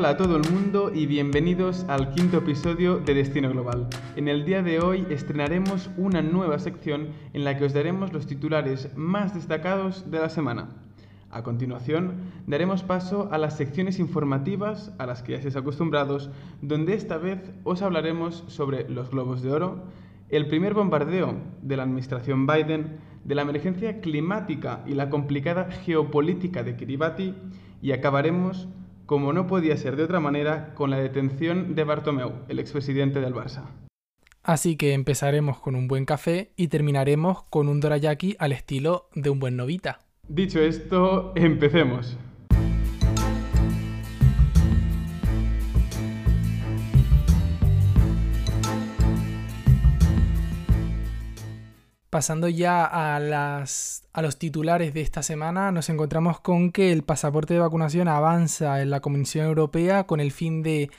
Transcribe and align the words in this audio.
Hola 0.00 0.08
a 0.12 0.16
todo 0.16 0.38
el 0.38 0.50
mundo 0.50 0.90
y 0.94 1.04
bienvenidos 1.04 1.84
al 1.86 2.12
quinto 2.12 2.38
episodio 2.38 3.00
de 3.00 3.12
Destino 3.12 3.50
Global. 3.50 3.86
En 4.16 4.28
el 4.28 4.46
día 4.46 4.62
de 4.62 4.80
hoy 4.80 5.06
estrenaremos 5.10 5.90
una 5.98 6.22
nueva 6.22 6.58
sección 6.58 7.08
en 7.34 7.44
la 7.44 7.58
que 7.58 7.66
os 7.66 7.74
daremos 7.74 8.10
los 8.10 8.26
titulares 8.26 8.88
más 8.96 9.34
destacados 9.34 10.10
de 10.10 10.18
la 10.18 10.30
semana. 10.30 10.70
A 11.30 11.42
continuación, 11.42 12.14
daremos 12.46 12.82
paso 12.82 13.28
a 13.30 13.36
las 13.36 13.58
secciones 13.58 13.98
informativas 13.98 14.90
a 14.96 15.04
las 15.04 15.22
que 15.22 15.32
ya 15.32 15.36
estáis 15.36 15.56
acostumbrados, 15.56 16.30
donde 16.62 16.94
esta 16.94 17.18
vez 17.18 17.52
os 17.64 17.82
hablaremos 17.82 18.42
sobre 18.46 18.88
los 18.88 19.10
globos 19.10 19.42
de 19.42 19.52
oro, 19.52 19.84
el 20.30 20.48
primer 20.48 20.72
bombardeo 20.72 21.34
de 21.60 21.76
la 21.76 21.82
administración 21.82 22.46
Biden, 22.46 23.00
de 23.24 23.34
la 23.34 23.42
emergencia 23.42 24.00
climática 24.00 24.82
y 24.86 24.94
la 24.94 25.10
complicada 25.10 25.70
geopolítica 25.70 26.62
de 26.62 26.76
Kiribati, 26.76 27.34
y 27.82 27.92
acabaremos 27.92 28.66
como 29.10 29.32
no 29.32 29.48
podía 29.48 29.76
ser 29.76 29.96
de 29.96 30.04
otra 30.04 30.20
manera, 30.20 30.72
con 30.76 30.88
la 30.88 30.96
detención 30.96 31.74
de 31.74 31.82
Bartomeu, 31.82 32.44
el 32.46 32.60
expresidente 32.60 33.20
del 33.20 33.34
Barça. 33.34 33.64
Así 34.44 34.76
que 34.76 34.92
empezaremos 34.92 35.58
con 35.58 35.74
un 35.74 35.88
buen 35.88 36.04
café 36.04 36.52
y 36.54 36.68
terminaremos 36.68 37.42
con 37.50 37.68
un 37.68 37.80
dorayaki 37.80 38.36
al 38.38 38.52
estilo 38.52 39.08
de 39.16 39.30
un 39.30 39.40
buen 39.40 39.56
novita. 39.56 39.98
Dicho 40.28 40.60
esto, 40.60 41.32
empecemos. 41.34 42.16
Pasando 52.10 52.48
ya 52.48 52.84
a, 52.84 53.20
las, 53.20 54.02
a 54.12 54.20
los 54.20 54.36
titulares 54.36 54.92
de 54.92 55.00
esta 55.00 55.22
semana, 55.22 55.70
nos 55.70 55.88
encontramos 55.90 56.40
con 56.40 56.72
que 56.72 56.90
el 56.90 57.04
pasaporte 57.04 57.54
de 57.54 57.60
vacunación 57.60 58.08
avanza 58.08 58.82
en 58.82 58.90
la 58.90 58.98
Comisión 58.98 59.46
Europea 59.46 60.08
con 60.08 60.18
el 60.18 60.32
fin 60.32 60.64
de, 60.64 60.90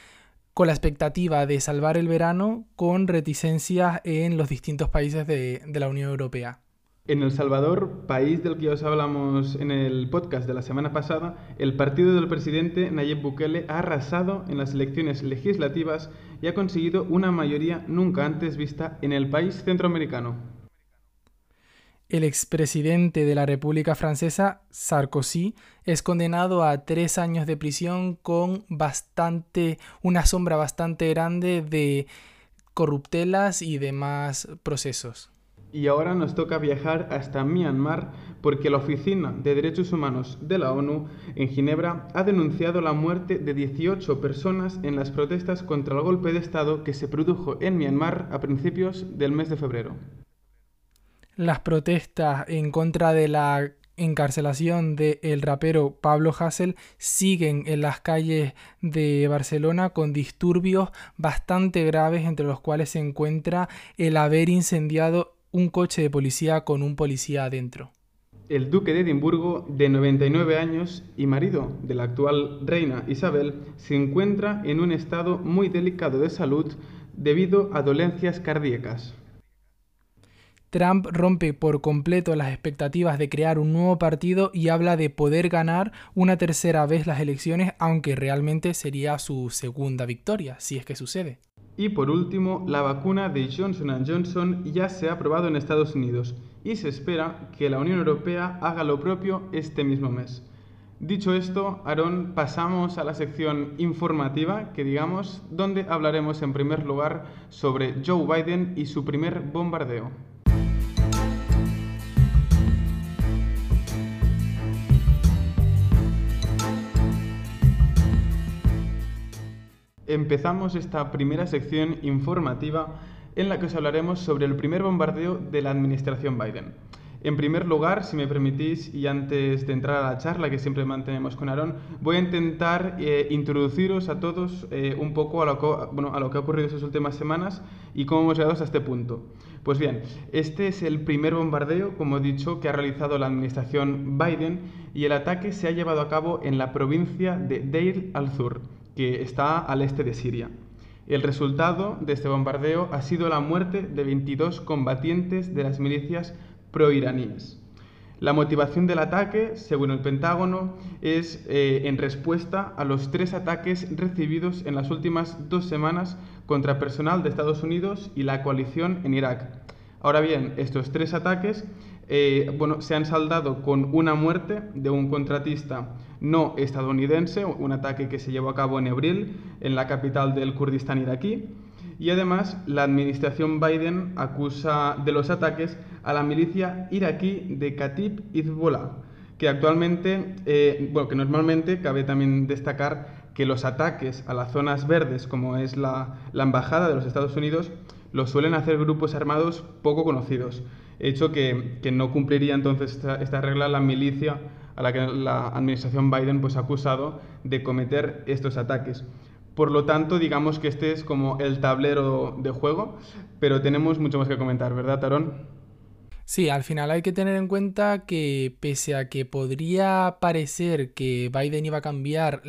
con 0.54 0.68
la 0.68 0.74
expectativa 0.74 1.46
de 1.46 1.60
salvar 1.60 1.98
el 1.98 2.08
verano 2.08 2.64
con 2.78 3.10
reticencias 3.10 4.00
en 4.06 4.38
los 4.38 4.48
distintos 4.48 4.88
países 4.88 5.28
de, 5.28 5.62
de 5.68 5.80
la 5.82 5.90
Unión 5.90 6.12
Europea. 6.12 6.62
En 7.08 7.24
El 7.24 7.32
Salvador, 7.32 8.06
país 8.08 8.42
del 8.42 8.58
que 8.58 8.70
os 8.70 8.82
hablamos 8.84 9.56
en 9.56 9.72
el 9.72 10.10
podcast 10.10 10.48
de 10.48 10.54
la 10.54 10.62
semana 10.62 10.94
pasada, 10.94 11.36
el 11.60 11.76
partido 11.76 12.16
del 12.16 12.30
presidente 12.30 12.90
Nayib 12.90 13.22
Bukele 13.22 13.66
ha 13.68 13.80
arrasado 13.80 14.46
en 14.48 14.58
las 14.58 14.74
elecciones 14.74 15.24
legislativas 15.24 16.10
y 16.42 16.48
ha 16.48 16.54
conseguido 16.54 17.04
una 17.04 17.32
mayoría 17.32 17.84
nunca 17.90 18.26
antes 18.26 18.56
vista 18.56 18.98
en 19.02 19.12
el 19.12 19.30
país 19.30 19.62
centroamericano 19.66 20.61
el 22.12 22.26
expresidente 22.26 23.24
de 23.24 23.36
la 23.36 23.46
República 23.46 23.96
Francesa, 23.96 24.62
Sarkozy, 24.70 25.56
es 25.86 26.04
condenado 26.04 26.64
a 26.64 26.84
tres 26.84 27.18
años 27.18 27.48
de 27.48 27.56
prisión 27.56 28.16
con 28.16 28.66
bastante, 28.68 29.80
una 30.02 30.26
sombra 30.26 30.58
bastante 30.58 31.10
grande 31.10 31.62
de 31.62 32.08
corruptelas 32.74 33.62
y 33.62 33.78
demás 33.78 34.50
procesos. 34.62 35.32
Y 35.72 35.88
ahora 35.88 36.14
nos 36.14 36.36
toca 36.36 36.58
viajar 36.58 37.08
hasta 37.12 37.46
Myanmar 37.46 38.12
porque 38.42 38.70
la 38.70 38.78
Oficina 38.78 39.32
de 39.32 39.56
Derechos 39.56 39.94
Humanos 39.94 40.38
de 40.42 40.58
la 40.58 40.74
ONU 40.74 41.08
en 41.36 41.48
Ginebra 41.48 42.10
ha 42.14 42.24
denunciado 42.24 42.82
la 42.82 42.92
muerte 42.92 43.38
de 43.38 43.54
18 43.54 44.20
personas 44.20 44.82
en 44.84 44.98
las 44.98 45.12
protestas 45.12 45.64
contra 45.64 45.96
el 45.96 46.02
golpe 46.02 46.34
de 46.34 46.40
Estado 46.40 46.84
que 46.84 46.94
se 46.94 47.08
produjo 47.08 47.58
en 47.62 47.78
Myanmar 47.78 48.28
a 48.34 48.42
principios 48.42 49.18
del 49.18 49.32
mes 49.32 49.50
de 49.50 49.56
febrero 49.56 49.96
las 51.36 51.60
protestas 51.60 52.46
en 52.48 52.72
contra 52.72 53.14
de 53.14 53.28
la 53.28 53.72
encarcelación 53.98 54.96
del 54.96 55.42
rapero 55.42 55.98
Pablo 56.02 56.34
Hassel 56.38 56.76
siguen 56.98 57.64
en 57.68 57.82
las 57.82 58.02
calles 58.02 58.54
de 58.82 59.28
Barcelona 59.28 59.90
con 59.90 60.14
disturbios 60.14 60.90
bastante 61.18 61.84
graves 61.86 62.26
entre 62.26 62.46
los 62.46 62.60
cuales 62.60 62.90
se 62.90 63.00
encuentra 63.00 63.70
el 63.98 64.18
haber 64.18 64.50
incendiado 64.50 65.36
un 65.52 65.70
coche 65.70 66.02
de 66.02 66.10
policía 66.10 66.62
con 66.62 66.82
un 66.82 66.96
policía 66.96 67.46
adentro. 67.46 67.92
El 68.50 68.70
duque 68.70 68.94
de 68.94 69.02
Edimburgo, 69.02 69.66
de 69.70 69.88
99 69.88 70.58
años 70.58 71.04
y 71.16 71.26
marido 71.26 71.72
de 71.84 71.96
la 71.96 72.04
actual 72.04 72.68
reina 72.68 73.06
Isabel, 73.08 73.56
se 73.78 73.96
encuentra 73.96 74.62
en 74.66 74.82
un 74.82 74.92
estado 74.92 75.38
muy 75.38 75.70
delicado 75.70 76.20
de 76.20 76.30
salud 76.30 76.74
debido 77.16 77.70
a 77.74 77.82
dolencias 77.82 78.40
cardíacas. 78.42 79.14
Trump 80.72 81.06
rompe 81.12 81.54
por 81.54 81.82
completo 81.82 82.34
las 82.38 82.48
expectativas 82.48 83.20
de 83.20 83.28
crear 83.28 83.60
un 83.60 83.74
nuevo 83.74 84.00
partido 84.00 84.52
y 84.54 84.70
habla 84.70 84.96
de 84.96 85.10
poder 85.10 85.50
ganar 85.50 85.92
una 86.16 86.38
tercera 86.38 86.86
vez 86.86 87.06
las 87.08 87.20
elecciones, 87.20 87.74
aunque 87.78 88.16
realmente 88.16 88.74
sería 88.74 89.20
su 89.20 89.50
segunda 89.50 90.06
victoria, 90.06 90.56
si 90.60 90.78
es 90.78 90.86
que 90.86 90.96
sucede. 90.96 91.40
Y 91.76 91.90
por 91.90 92.10
último, 92.10 92.64
la 92.70 92.82
vacuna 92.82 93.28
de 93.28 93.50
Johnson 93.52 94.06
Johnson 94.08 94.64
ya 94.64 94.88
se 94.88 95.10
ha 95.10 95.14
aprobado 95.14 95.50
en 95.50 95.58
Estados 95.58 95.94
Unidos 95.94 96.36
y 96.64 96.78
se 96.78 96.88
espera 96.88 97.50
que 97.58 97.70
la 97.70 97.80
Unión 97.80 98.00
Europea 98.00 98.58
haga 98.62 98.86
lo 98.86 99.02
propio 99.02 99.50
este 99.52 99.84
mismo 99.84 100.10
mes. 100.10 100.42
Dicho 101.02 101.34
esto, 101.34 101.82
Aaron, 101.84 102.32
pasamos 102.34 102.98
a 102.98 103.04
la 103.04 103.14
sección 103.14 103.74
informativa, 103.78 104.72
que 104.72 104.86
digamos, 104.86 105.42
donde 105.50 105.86
hablaremos 105.90 106.42
en 106.44 106.54
primer 106.54 106.86
lugar 106.86 107.26
sobre 107.50 107.96
Joe 108.06 108.26
Biden 108.26 108.74
y 108.78 108.86
su 108.86 109.04
primer 109.04 109.42
bombardeo. 109.42 110.31
Empezamos 120.14 120.76
esta 120.76 121.12
primera 121.12 121.48
sección 121.48 121.98
informativa 122.02 123.00
en 123.36 123.50
la 123.50 123.60
que 123.60 123.68
os 123.68 123.76
hablaremos 123.76 124.20
sobre 124.20 124.46
el 124.46 124.56
primer 124.56 124.84
bombardeo 124.84 125.38
de 125.38 125.62
la 125.62 125.72
administración 125.72 126.38
Biden. 126.38 126.74
En 127.24 127.38
primer 127.38 127.68
lugar, 127.68 128.04
si 128.04 128.16
me 128.16 128.28
permitís, 128.28 128.92
y 128.96 129.06
antes 129.06 129.68
de 129.68 129.74
entrar 129.74 130.04
a 130.04 130.10
la 130.10 130.18
charla 130.18 130.50
que 130.50 130.58
siempre 130.58 130.86
mantenemos 130.86 131.36
con 131.36 131.50
Aaron, 131.50 131.76
voy 132.02 132.16
a 132.16 132.20
intentar 132.20 132.98
eh, 133.00 133.28
introduciros 133.30 134.10
a 134.10 134.20
todos 134.20 134.66
eh, 134.72 134.98
un 135.00 135.14
poco 135.14 135.44
a 135.44 135.46
lo, 135.46 135.60
que, 135.60 136.38
ha 136.38 136.42
ocurrido 136.42 136.66
estas 136.66 136.82
últimas 136.82 137.14
semanas 137.14 137.62
y 137.94 138.06
cómo 138.06 138.22
hemos 138.22 138.38
llegado 138.38 138.54
hasta 138.54 138.66
este 138.66 138.82
punto. 138.82 139.22
Pues 139.62 139.78
bien, 139.78 140.02
este 140.32 140.68
es 140.68 140.82
el 140.82 141.02
primer 141.02 141.36
bombardeo, 141.36 141.96
como 141.96 142.18
he 142.18 142.22
dicho, 142.22 142.60
que 142.60 142.70
ha 142.70 142.72
realizado 142.72 143.20
la 143.20 143.28
administración 143.28 144.18
Biden 144.18 144.62
y 144.96 145.06
el 145.06 145.12
ataque 145.12 145.52
se 145.52 145.68
ha 145.68 145.72
llevado 145.72 146.02
a 146.02 146.10
cabo 146.10 146.40
en 146.42 146.58
la 146.58 146.74
provincia 146.74 147.38
de 147.38 147.60
Deir 147.60 148.10
al-Zur, 148.16 148.62
está 149.06 149.60
al 149.60 149.82
este 149.82 150.04
de 150.04 150.14
Siria. 150.14 150.50
El 151.08 151.24
resultado 151.24 151.98
de 152.00 152.14
este 152.14 152.28
bombardeo 152.28 152.90
ha 152.92 153.02
sido 153.02 153.28
la 153.28 153.40
muerte 153.40 153.82
de 153.82 154.04
22 154.04 154.62
combatientes 154.62 155.54
de 155.54 155.64
las 155.64 155.80
milicias 155.80 156.34
proiraníes. 156.72 157.60
La 158.20 158.34
motivación 158.34 158.86
del 158.86 159.00
ataque, 159.00 159.54
según 159.56 159.90
el 159.90 160.02
Pentágono, 160.02 160.78
es 161.02 161.44
eh, 161.50 161.82
en 161.86 161.98
respuesta 161.98 162.72
a 162.78 162.86
los 162.86 163.10
tres 163.10 163.34
ataques 163.34 163.88
recibidos 163.98 164.64
en 164.68 164.76
las 164.76 164.92
últimas 164.92 165.50
dos 165.50 165.66
semanas 165.66 166.18
contra 166.46 166.78
personal 166.78 167.24
de 167.24 167.30
Estados 167.30 167.64
Unidos 167.64 168.12
y 168.16 168.22
la 168.22 168.44
coalición 168.44 169.00
en 169.04 169.16
Irak. 169.16 169.50
Ahora 170.02 170.22
bien, 170.22 170.54
estos 170.58 170.92
tres 170.92 171.16
ataques 171.16 171.66
eh, 172.14 172.54
bueno, 172.58 172.82
se 172.82 172.94
han 172.94 173.06
saldado 173.06 173.62
con 173.62 173.96
una 173.96 174.16
muerte 174.16 174.64
de 174.74 174.90
un 174.90 175.10
contratista 175.10 175.96
no 176.20 176.56
estadounidense, 176.58 177.46
un 177.46 177.72
ataque 177.72 178.10
que 178.10 178.20
se 178.20 178.34
llevó 178.34 178.50
a 178.50 178.54
cabo 178.54 178.80
en 178.80 178.90
abril 178.90 179.38
en 179.62 179.76
la 179.76 179.88
capital 179.88 180.36
del 180.36 180.54
Kurdistán 180.54 181.02
iraquí. 181.02 181.46
Y 182.00 182.10
además, 182.10 182.58
la 182.68 182.84
administración 182.84 183.62
Biden 183.62 184.12
acusa 184.18 184.98
de 185.06 185.14
los 185.14 185.30
ataques 185.30 185.78
a 186.04 186.12
la 186.12 186.22
milicia 186.22 186.90
iraquí 186.92 187.46
de 187.48 187.78
Katib 187.78 188.22
Hezbollah, 188.34 188.90
que 189.38 189.48
actualmente, 189.48 190.36
eh, 190.46 190.90
bueno, 190.92 191.08
que 191.08 191.16
normalmente 191.16 191.80
cabe 191.80 192.04
también 192.04 192.46
destacar 192.46 193.32
que 193.34 193.46
los 193.46 193.64
ataques 193.64 194.26
a 194.28 194.34
las 194.34 194.52
zonas 194.52 194.86
verdes, 194.86 195.28
como 195.28 195.56
es 195.56 195.78
la, 195.78 196.18
la 196.34 196.44
embajada 196.44 196.90
de 196.90 196.96
los 196.96 197.06
Estados 197.06 197.38
Unidos, 197.38 197.72
los 198.12 198.32
suelen 198.32 198.54
hacer 198.54 198.78
grupos 198.78 199.16
armados 199.16 199.64
poco 199.82 200.04
conocidos 200.04 200.62
hecho 201.02 201.32
que, 201.32 201.80
que 201.82 201.92
no 201.92 202.12
cumpliría 202.12 202.54
entonces 202.54 203.04
esta, 203.20 203.42
regla 203.42 203.68
la 203.68 203.80
milicia 203.80 204.40
a 204.76 204.84
la 204.84 204.94
que 204.94 205.00
la 205.00 205.48
administración 205.50 206.12
Biden 206.12 206.42
pues, 206.42 206.56
ha 206.56 206.62
acusado 206.62 207.22
de 207.44 207.64
cometer 207.64 208.24
estos 208.28 208.58
ataques. 208.58 209.04
Por 209.56 209.72
lo 209.72 209.84
tanto, 209.86 210.18
digamos 210.18 210.60
que 210.60 210.70
este 210.70 210.94
es 210.94 211.04
como 211.04 211.38
el 211.40 211.60
tablero 211.60 212.38
de 212.40 212.52
juego, 212.52 212.98
pero 213.40 213.62
tenemos 213.62 214.00
mucho 214.00 214.18
más 214.18 214.28
que 214.28 214.38
comentar, 214.38 214.74
¿verdad, 214.74 215.00
Tarón? 215.00 215.48
Sí, 216.24 216.48
al 216.48 216.64
final 216.64 216.92
hay 216.92 217.02
que 217.02 217.12
tener 217.12 217.36
en 217.36 217.50
cuenta 217.50 218.06
que 218.06 218.56
pese 218.62 218.96
a 218.96 219.10
que 219.10 219.26
podría 219.26 220.18
parecer 220.22 220.94
que 220.94 221.30
Biden 221.30 221.66
iba 221.66 221.80
a 221.80 221.82
cambiar 221.82 222.42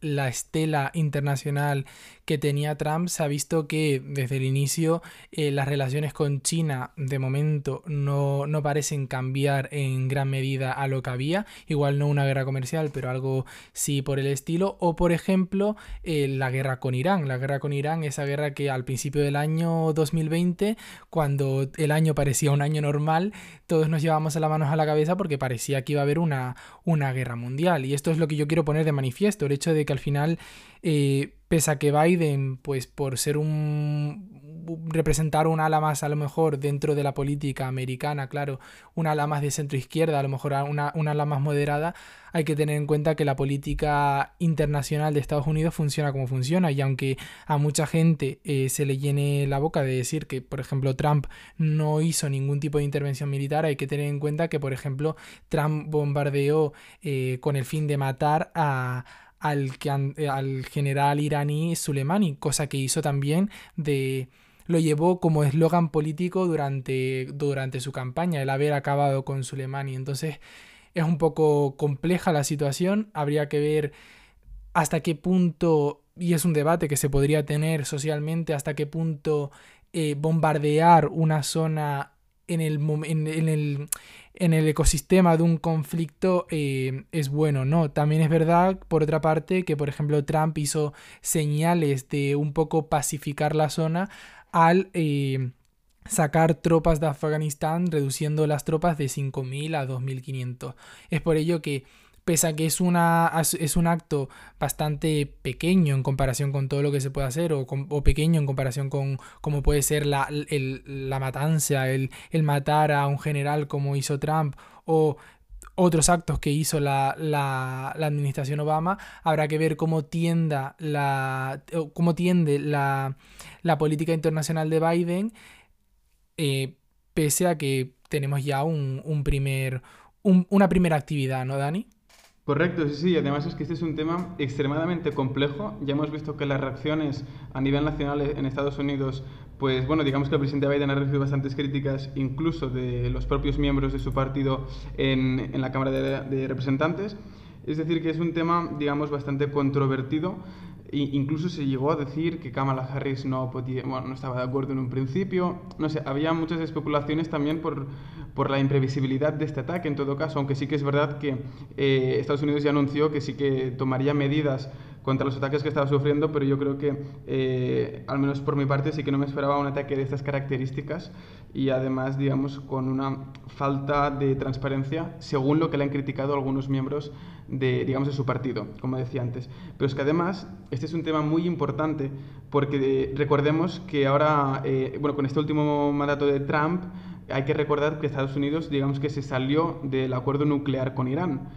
la 0.00 0.28
estela 0.28 0.90
internacional 0.94 1.86
que 2.30 2.38
tenía 2.38 2.76
Trump, 2.76 3.08
se 3.08 3.24
ha 3.24 3.26
visto 3.26 3.66
que 3.66 4.00
desde 4.04 4.36
el 4.36 4.44
inicio 4.44 5.02
eh, 5.32 5.50
las 5.50 5.66
relaciones 5.66 6.12
con 6.12 6.42
China 6.42 6.92
de 6.96 7.18
momento 7.18 7.82
no, 7.86 8.46
no, 8.46 8.62
parecen 8.62 9.08
cambiar 9.08 9.68
en 9.72 10.06
gran 10.06 10.30
medida 10.30 10.70
a 10.70 10.86
lo 10.86 11.02
que 11.02 11.10
había. 11.10 11.44
Igual 11.66 11.98
no 11.98 12.06
una 12.06 12.24
guerra 12.24 12.44
comercial, 12.44 12.92
pero 12.94 13.10
algo 13.10 13.46
sí 13.72 14.00
por 14.00 14.20
el 14.20 14.28
estilo. 14.28 14.76
O 14.78 14.94
por 14.94 15.10
ejemplo, 15.10 15.74
eh, 16.04 16.28
la 16.28 16.52
guerra 16.52 16.78
con 16.78 16.94
Irán. 16.94 17.26
La 17.26 17.36
guerra 17.36 17.58
con 17.58 17.72
Irán, 17.72 18.04
esa 18.04 18.24
guerra 18.24 18.54
que 18.54 18.70
al 18.70 18.84
principio 18.84 19.22
del 19.22 19.34
año 19.34 19.92
2020, 19.92 20.76
cuando 21.08 21.68
el 21.78 21.90
año 21.90 22.14
parecía 22.14 22.52
un 22.52 22.62
año 22.62 22.80
normal, 22.80 23.32
todos 23.66 23.88
nos 23.88 24.02
llevábamos 24.02 24.36
las 24.36 24.50
manos 24.50 24.68
a 24.68 24.76
la 24.76 24.86
cabeza 24.86 25.16
porque 25.16 25.36
parecía 25.36 25.82
que 25.82 25.94
iba 25.94 26.02
a 26.02 26.04
haber 26.04 26.20
una, 26.20 26.54
una 26.84 27.12
guerra 27.12 27.34
mundial. 27.34 27.86
Y 27.86 27.94
esto 27.94 28.12
es 28.12 28.18
lo 28.18 28.28
que 28.28 28.36
yo 28.36 28.46
quiero 28.46 28.64
poner 28.64 28.84
de 28.84 28.92
manifiesto, 28.92 29.46
el 29.46 29.52
hecho 29.52 29.74
de 29.74 29.84
que 29.84 29.92
al 29.92 29.98
final, 29.98 30.38
eh, 30.82 31.34
pese 31.48 31.70
a 31.70 31.78
que 31.78 31.92
Biden, 31.92 32.56
pues 32.56 32.86
por 32.86 33.18
ser 33.18 33.36
un 33.36 34.40
representar 34.86 35.46
un 35.46 35.60
ala 35.60 35.80
más 35.80 36.02
a 36.02 36.08
lo 36.08 36.16
mejor 36.16 36.58
dentro 36.58 36.94
de 36.94 37.02
la 37.02 37.14
política 37.14 37.66
americana, 37.66 38.28
claro, 38.28 38.60
un 38.94 39.06
ala 39.06 39.26
más 39.26 39.42
de 39.42 39.50
centro 39.50 39.78
izquierda, 39.78 40.20
a 40.20 40.22
lo 40.22 40.28
mejor 40.28 40.52
una, 40.52 40.92
una 40.94 41.10
ala 41.12 41.24
más 41.24 41.40
moderada, 41.40 41.94
hay 42.32 42.44
que 42.44 42.54
tener 42.54 42.76
en 42.76 42.86
cuenta 42.86 43.16
que 43.16 43.24
la 43.24 43.36
política 43.36 44.34
internacional 44.38 45.14
de 45.14 45.20
Estados 45.20 45.46
Unidos 45.46 45.74
funciona 45.74 46.12
como 46.12 46.26
funciona. 46.26 46.70
Y 46.70 46.80
aunque 46.80 47.18
a 47.46 47.58
mucha 47.58 47.86
gente 47.86 48.40
eh, 48.44 48.68
se 48.68 48.86
le 48.86 48.98
llene 48.98 49.46
la 49.46 49.58
boca 49.58 49.82
de 49.82 49.96
decir 49.96 50.26
que, 50.26 50.40
por 50.42 50.60
ejemplo, 50.60 50.94
Trump 50.96 51.26
no 51.56 52.00
hizo 52.00 52.28
ningún 52.30 52.60
tipo 52.60 52.78
de 52.78 52.84
intervención 52.84 53.30
militar, 53.30 53.64
hay 53.64 53.76
que 53.76 53.86
tener 53.86 54.06
en 54.06 54.20
cuenta 54.20 54.48
que, 54.48 54.60
por 54.60 54.72
ejemplo, 54.72 55.16
Trump 55.48 55.90
bombardeó 55.90 56.72
eh, 57.02 57.38
con 57.40 57.56
el 57.56 57.64
fin 57.64 57.86
de 57.86 57.96
matar 57.96 58.52
a 58.54 59.04
al, 59.40 59.72
al 60.30 60.64
general 60.66 61.18
iraní 61.18 61.74
Soleimani, 61.74 62.36
cosa 62.36 62.68
que 62.68 62.76
hizo 62.76 63.02
también 63.02 63.50
de 63.76 64.28
lo 64.66 64.78
llevó 64.78 65.18
como 65.18 65.42
eslogan 65.42 65.90
político 65.90 66.46
durante, 66.46 67.26
durante 67.34 67.80
su 67.80 67.90
campaña, 67.90 68.40
el 68.40 68.50
haber 68.50 68.72
acabado 68.72 69.24
con 69.24 69.42
Soleimani. 69.42 69.96
Entonces 69.96 70.38
es 70.94 71.02
un 71.02 71.18
poco 71.18 71.76
compleja 71.76 72.32
la 72.32 72.44
situación, 72.44 73.10
habría 73.12 73.48
que 73.48 73.58
ver 73.58 73.92
hasta 74.72 75.00
qué 75.00 75.16
punto, 75.16 76.04
y 76.16 76.34
es 76.34 76.44
un 76.44 76.52
debate 76.52 76.86
que 76.86 76.96
se 76.96 77.10
podría 77.10 77.44
tener 77.44 77.84
socialmente, 77.84 78.54
hasta 78.54 78.74
qué 78.74 78.86
punto 78.86 79.50
eh, 79.92 80.14
bombardear 80.16 81.08
una 81.08 81.42
zona 81.42 82.12
en 82.50 82.60
el, 82.60 82.80
en, 83.04 83.26
el, 83.48 83.88
en 84.34 84.52
el 84.52 84.68
ecosistema 84.68 85.36
de 85.36 85.42
un 85.42 85.56
conflicto 85.56 86.46
eh, 86.50 87.04
es 87.12 87.28
bueno, 87.28 87.64
¿no? 87.64 87.90
También 87.90 88.22
es 88.22 88.28
verdad, 88.28 88.78
por 88.88 89.02
otra 89.02 89.20
parte, 89.20 89.64
que 89.64 89.76
por 89.76 89.88
ejemplo 89.88 90.24
Trump 90.24 90.58
hizo 90.58 90.92
señales 91.20 92.08
de 92.08 92.36
un 92.36 92.52
poco 92.52 92.88
pacificar 92.88 93.54
la 93.54 93.70
zona 93.70 94.10
al 94.52 94.90
eh, 94.94 95.50
sacar 96.06 96.54
tropas 96.54 97.00
de 97.00 97.06
Afganistán, 97.06 97.90
reduciendo 97.90 98.46
las 98.46 98.64
tropas 98.64 98.98
de 98.98 99.06
5.000 99.06 99.76
a 99.76 99.86
2.500. 99.86 100.74
Es 101.10 101.20
por 101.20 101.36
ello 101.36 101.62
que 101.62 101.84
pese 102.24 102.48
a 102.48 102.56
que 102.56 102.66
es, 102.66 102.80
una, 102.80 103.32
es 103.40 103.76
un 103.76 103.86
acto 103.86 104.28
bastante 104.58 105.26
pequeño 105.42 105.94
en 105.94 106.02
comparación 106.02 106.52
con 106.52 106.68
todo 106.68 106.82
lo 106.82 106.92
que 106.92 107.00
se 107.00 107.10
puede 107.10 107.26
hacer, 107.26 107.52
o, 107.52 107.66
pequeño 108.04 108.40
en 108.40 108.46
comparación 108.46 108.90
con 108.90 109.18
cómo 109.40 109.62
puede 109.62 109.82
ser 109.82 110.06
la, 110.06 110.28
la 110.30 111.18
matanza, 111.20 111.88
el, 111.90 112.10
el, 112.30 112.42
matar 112.42 112.92
a 112.92 113.06
un 113.06 113.18
general 113.18 113.68
como 113.68 113.96
hizo 113.96 114.18
Trump, 114.18 114.56
o 114.84 115.16
otros 115.74 116.08
actos 116.08 116.38
que 116.38 116.50
hizo 116.50 116.78
la, 116.78 117.14
la, 117.18 117.94
la 117.96 118.06
administración 118.06 118.60
Obama, 118.60 118.98
habrá 119.22 119.48
que 119.48 119.58
ver 119.58 119.76
cómo, 119.76 120.04
tienda 120.04 120.76
la, 120.78 121.62
cómo 121.94 122.14
tiende 122.14 122.58
la, 122.58 123.16
política 123.78 124.12
internacional 124.12 124.68
de 124.68 124.80
Biden, 124.80 125.32
eh, 126.36 126.74
pese 127.14 127.46
a 127.46 127.56
que 127.56 127.94
tenemos 128.08 128.44
ya 128.44 128.62
un, 128.62 129.00
un 129.04 129.24
primer, 129.24 129.82
una 130.22 130.68
primera 130.68 130.96
actividad, 130.96 131.44
¿no, 131.46 131.56
Dani? 131.56 131.86
Correcto, 132.44 132.88
sí, 132.88 132.94
sí. 132.94 133.16
Además 133.16 133.46
es 133.46 133.54
que 133.54 133.62
este 133.62 133.74
es 133.74 133.82
un 133.82 133.94
tema 133.94 134.34
extremadamente 134.38 135.12
complejo. 135.12 135.78
Ya 135.82 135.92
hemos 135.92 136.10
visto 136.10 136.36
que 136.36 136.46
las 136.46 136.60
reacciones 136.60 137.24
a 137.52 137.60
nivel 137.60 137.84
nacional 137.84 138.20
en 138.22 138.46
Estados 138.46 138.78
Unidos, 138.78 139.22
pues 139.58 139.86
bueno, 139.86 140.04
digamos 140.04 140.28
que 140.28 140.34
el 140.34 140.40
presidente 140.40 140.66
Biden 140.66 140.90
ha 140.90 140.94
recibido 140.94 141.20
bastantes 141.20 141.54
críticas, 141.54 142.10
incluso 142.16 142.68
de 142.68 143.10
los 143.10 143.26
propios 143.26 143.58
miembros 143.58 143.92
de 143.92 143.98
su 143.98 144.12
partido 144.12 144.66
en, 144.96 145.50
en 145.52 145.60
la 145.60 145.70
Cámara 145.70 145.90
de, 145.90 146.20
de 146.36 146.48
Representantes. 146.48 147.16
Es 147.66 147.76
decir, 147.76 148.02
que 148.02 148.10
es 148.10 148.18
un 148.18 148.32
tema, 148.32 148.70
digamos, 148.78 149.10
bastante 149.10 149.50
controvertido 149.50 150.36
incluso 150.92 151.48
se 151.48 151.66
llegó 151.66 151.92
a 151.92 151.96
decir 151.96 152.40
que 152.40 152.50
Kamala 152.52 152.82
Harris 152.82 153.24
no, 153.24 153.50
podía, 153.50 153.82
no 153.82 154.12
estaba 154.12 154.38
de 154.38 154.42
acuerdo 154.42 154.72
en 154.72 154.78
un 154.78 154.90
principio. 154.90 155.60
No 155.78 155.88
sé, 155.88 156.02
había 156.04 156.32
muchas 156.32 156.60
especulaciones 156.60 157.30
también 157.30 157.60
por, 157.60 157.86
por 158.34 158.50
la 158.50 158.58
imprevisibilidad 158.58 159.32
de 159.32 159.44
este 159.44 159.60
ataque 159.60 159.88
en 159.88 159.96
todo 159.96 160.16
caso, 160.16 160.38
aunque 160.38 160.54
sí 160.54 160.66
que 160.66 160.74
es 160.74 160.82
verdad 160.82 161.18
que 161.18 161.36
eh, 161.76 162.16
Estados 162.18 162.42
Unidos 162.42 162.62
ya 162.62 162.70
anunció 162.70 163.12
que 163.12 163.20
sí 163.20 163.34
que 163.34 163.70
tomaría 163.70 164.14
medidas 164.14 164.70
contra 165.02 165.24
los 165.24 165.36
ataques 165.36 165.62
que 165.62 165.68
estaba 165.68 165.86
sufriendo, 165.86 166.30
pero 166.30 166.44
yo 166.44 166.58
creo 166.58 166.76
que, 166.78 167.02
eh, 167.26 168.04
al 168.06 168.18
menos 168.18 168.40
por 168.40 168.56
mi 168.56 168.66
parte, 168.66 168.92
sí 168.92 169.02
que 169.02 169.10
no 169.10 169.18
me 169.18 169.26
esperaba 169.26 169.58
un 169.58 169.66
ataque 169.66 169.96
de 169.96 170.02
estas 170.02 170.22
características 170.22 171.10
y 171.54 171.70
además, 171.70 172.18
digamos, 172.18 172.60
con 172.60 172.88
una 172.88 173.32
falta 173.48 174.10
de 174.10 174.34
transparencia, 174.36 175.14
según 175.18 175.58
lo 175.58 175.70
que 175.70 175.78
le 175.78 175.84
han 175.84 175.90
criticado 175.90 176.34
algunos 176.34 176.68
miembros 176.68 177.12
de, 177.48 177.84
digamos, 177.84 178.08
de 178.08 178.14
su 178.14 178.24
partido, 178.24 178.68
como 178.80 178.96
decía 178.96 179.22
antes. 179.22 179.48
Pero 179.76 179.86
es 179.86 179.94
que 179.94 180.02
además, 180.02 180.46
este 180.70 180.86
es 180.86 180.94
un 180.94 181.02
tema 181.02 181.22
muy 181.22 181.46
importante 181.46 182.10
porque 182.50 182.78
eh, 183.04 183.14
recordemos 183.16 183.80
que 183.86 184.06
ahora, 184.06 184.60
eh, 184.64 184.98
bueno, 185.00 185.16
con 185.16 185.26
este 185.26 185.38
último 185.40 185.92
mandato 185.92 186.26
de 186.26 186.40
Trump, 186.40 186.82
hay 187.32 187.44
que 187.44 187.54
recordar 187.54 188.00
que 188.00 188.06
Estados 188.06 188.36
Unidos, 188.36 188.70
digamos 188.70 189.00
que 189.00 189.08
se 189.08 189.22
salió 189.22 189.80
del 189.82 190.12
acuerdo 190.14 190.44
nuclear 190.44 190.94
con 190.94 191.08
Irán. 191.08 191.48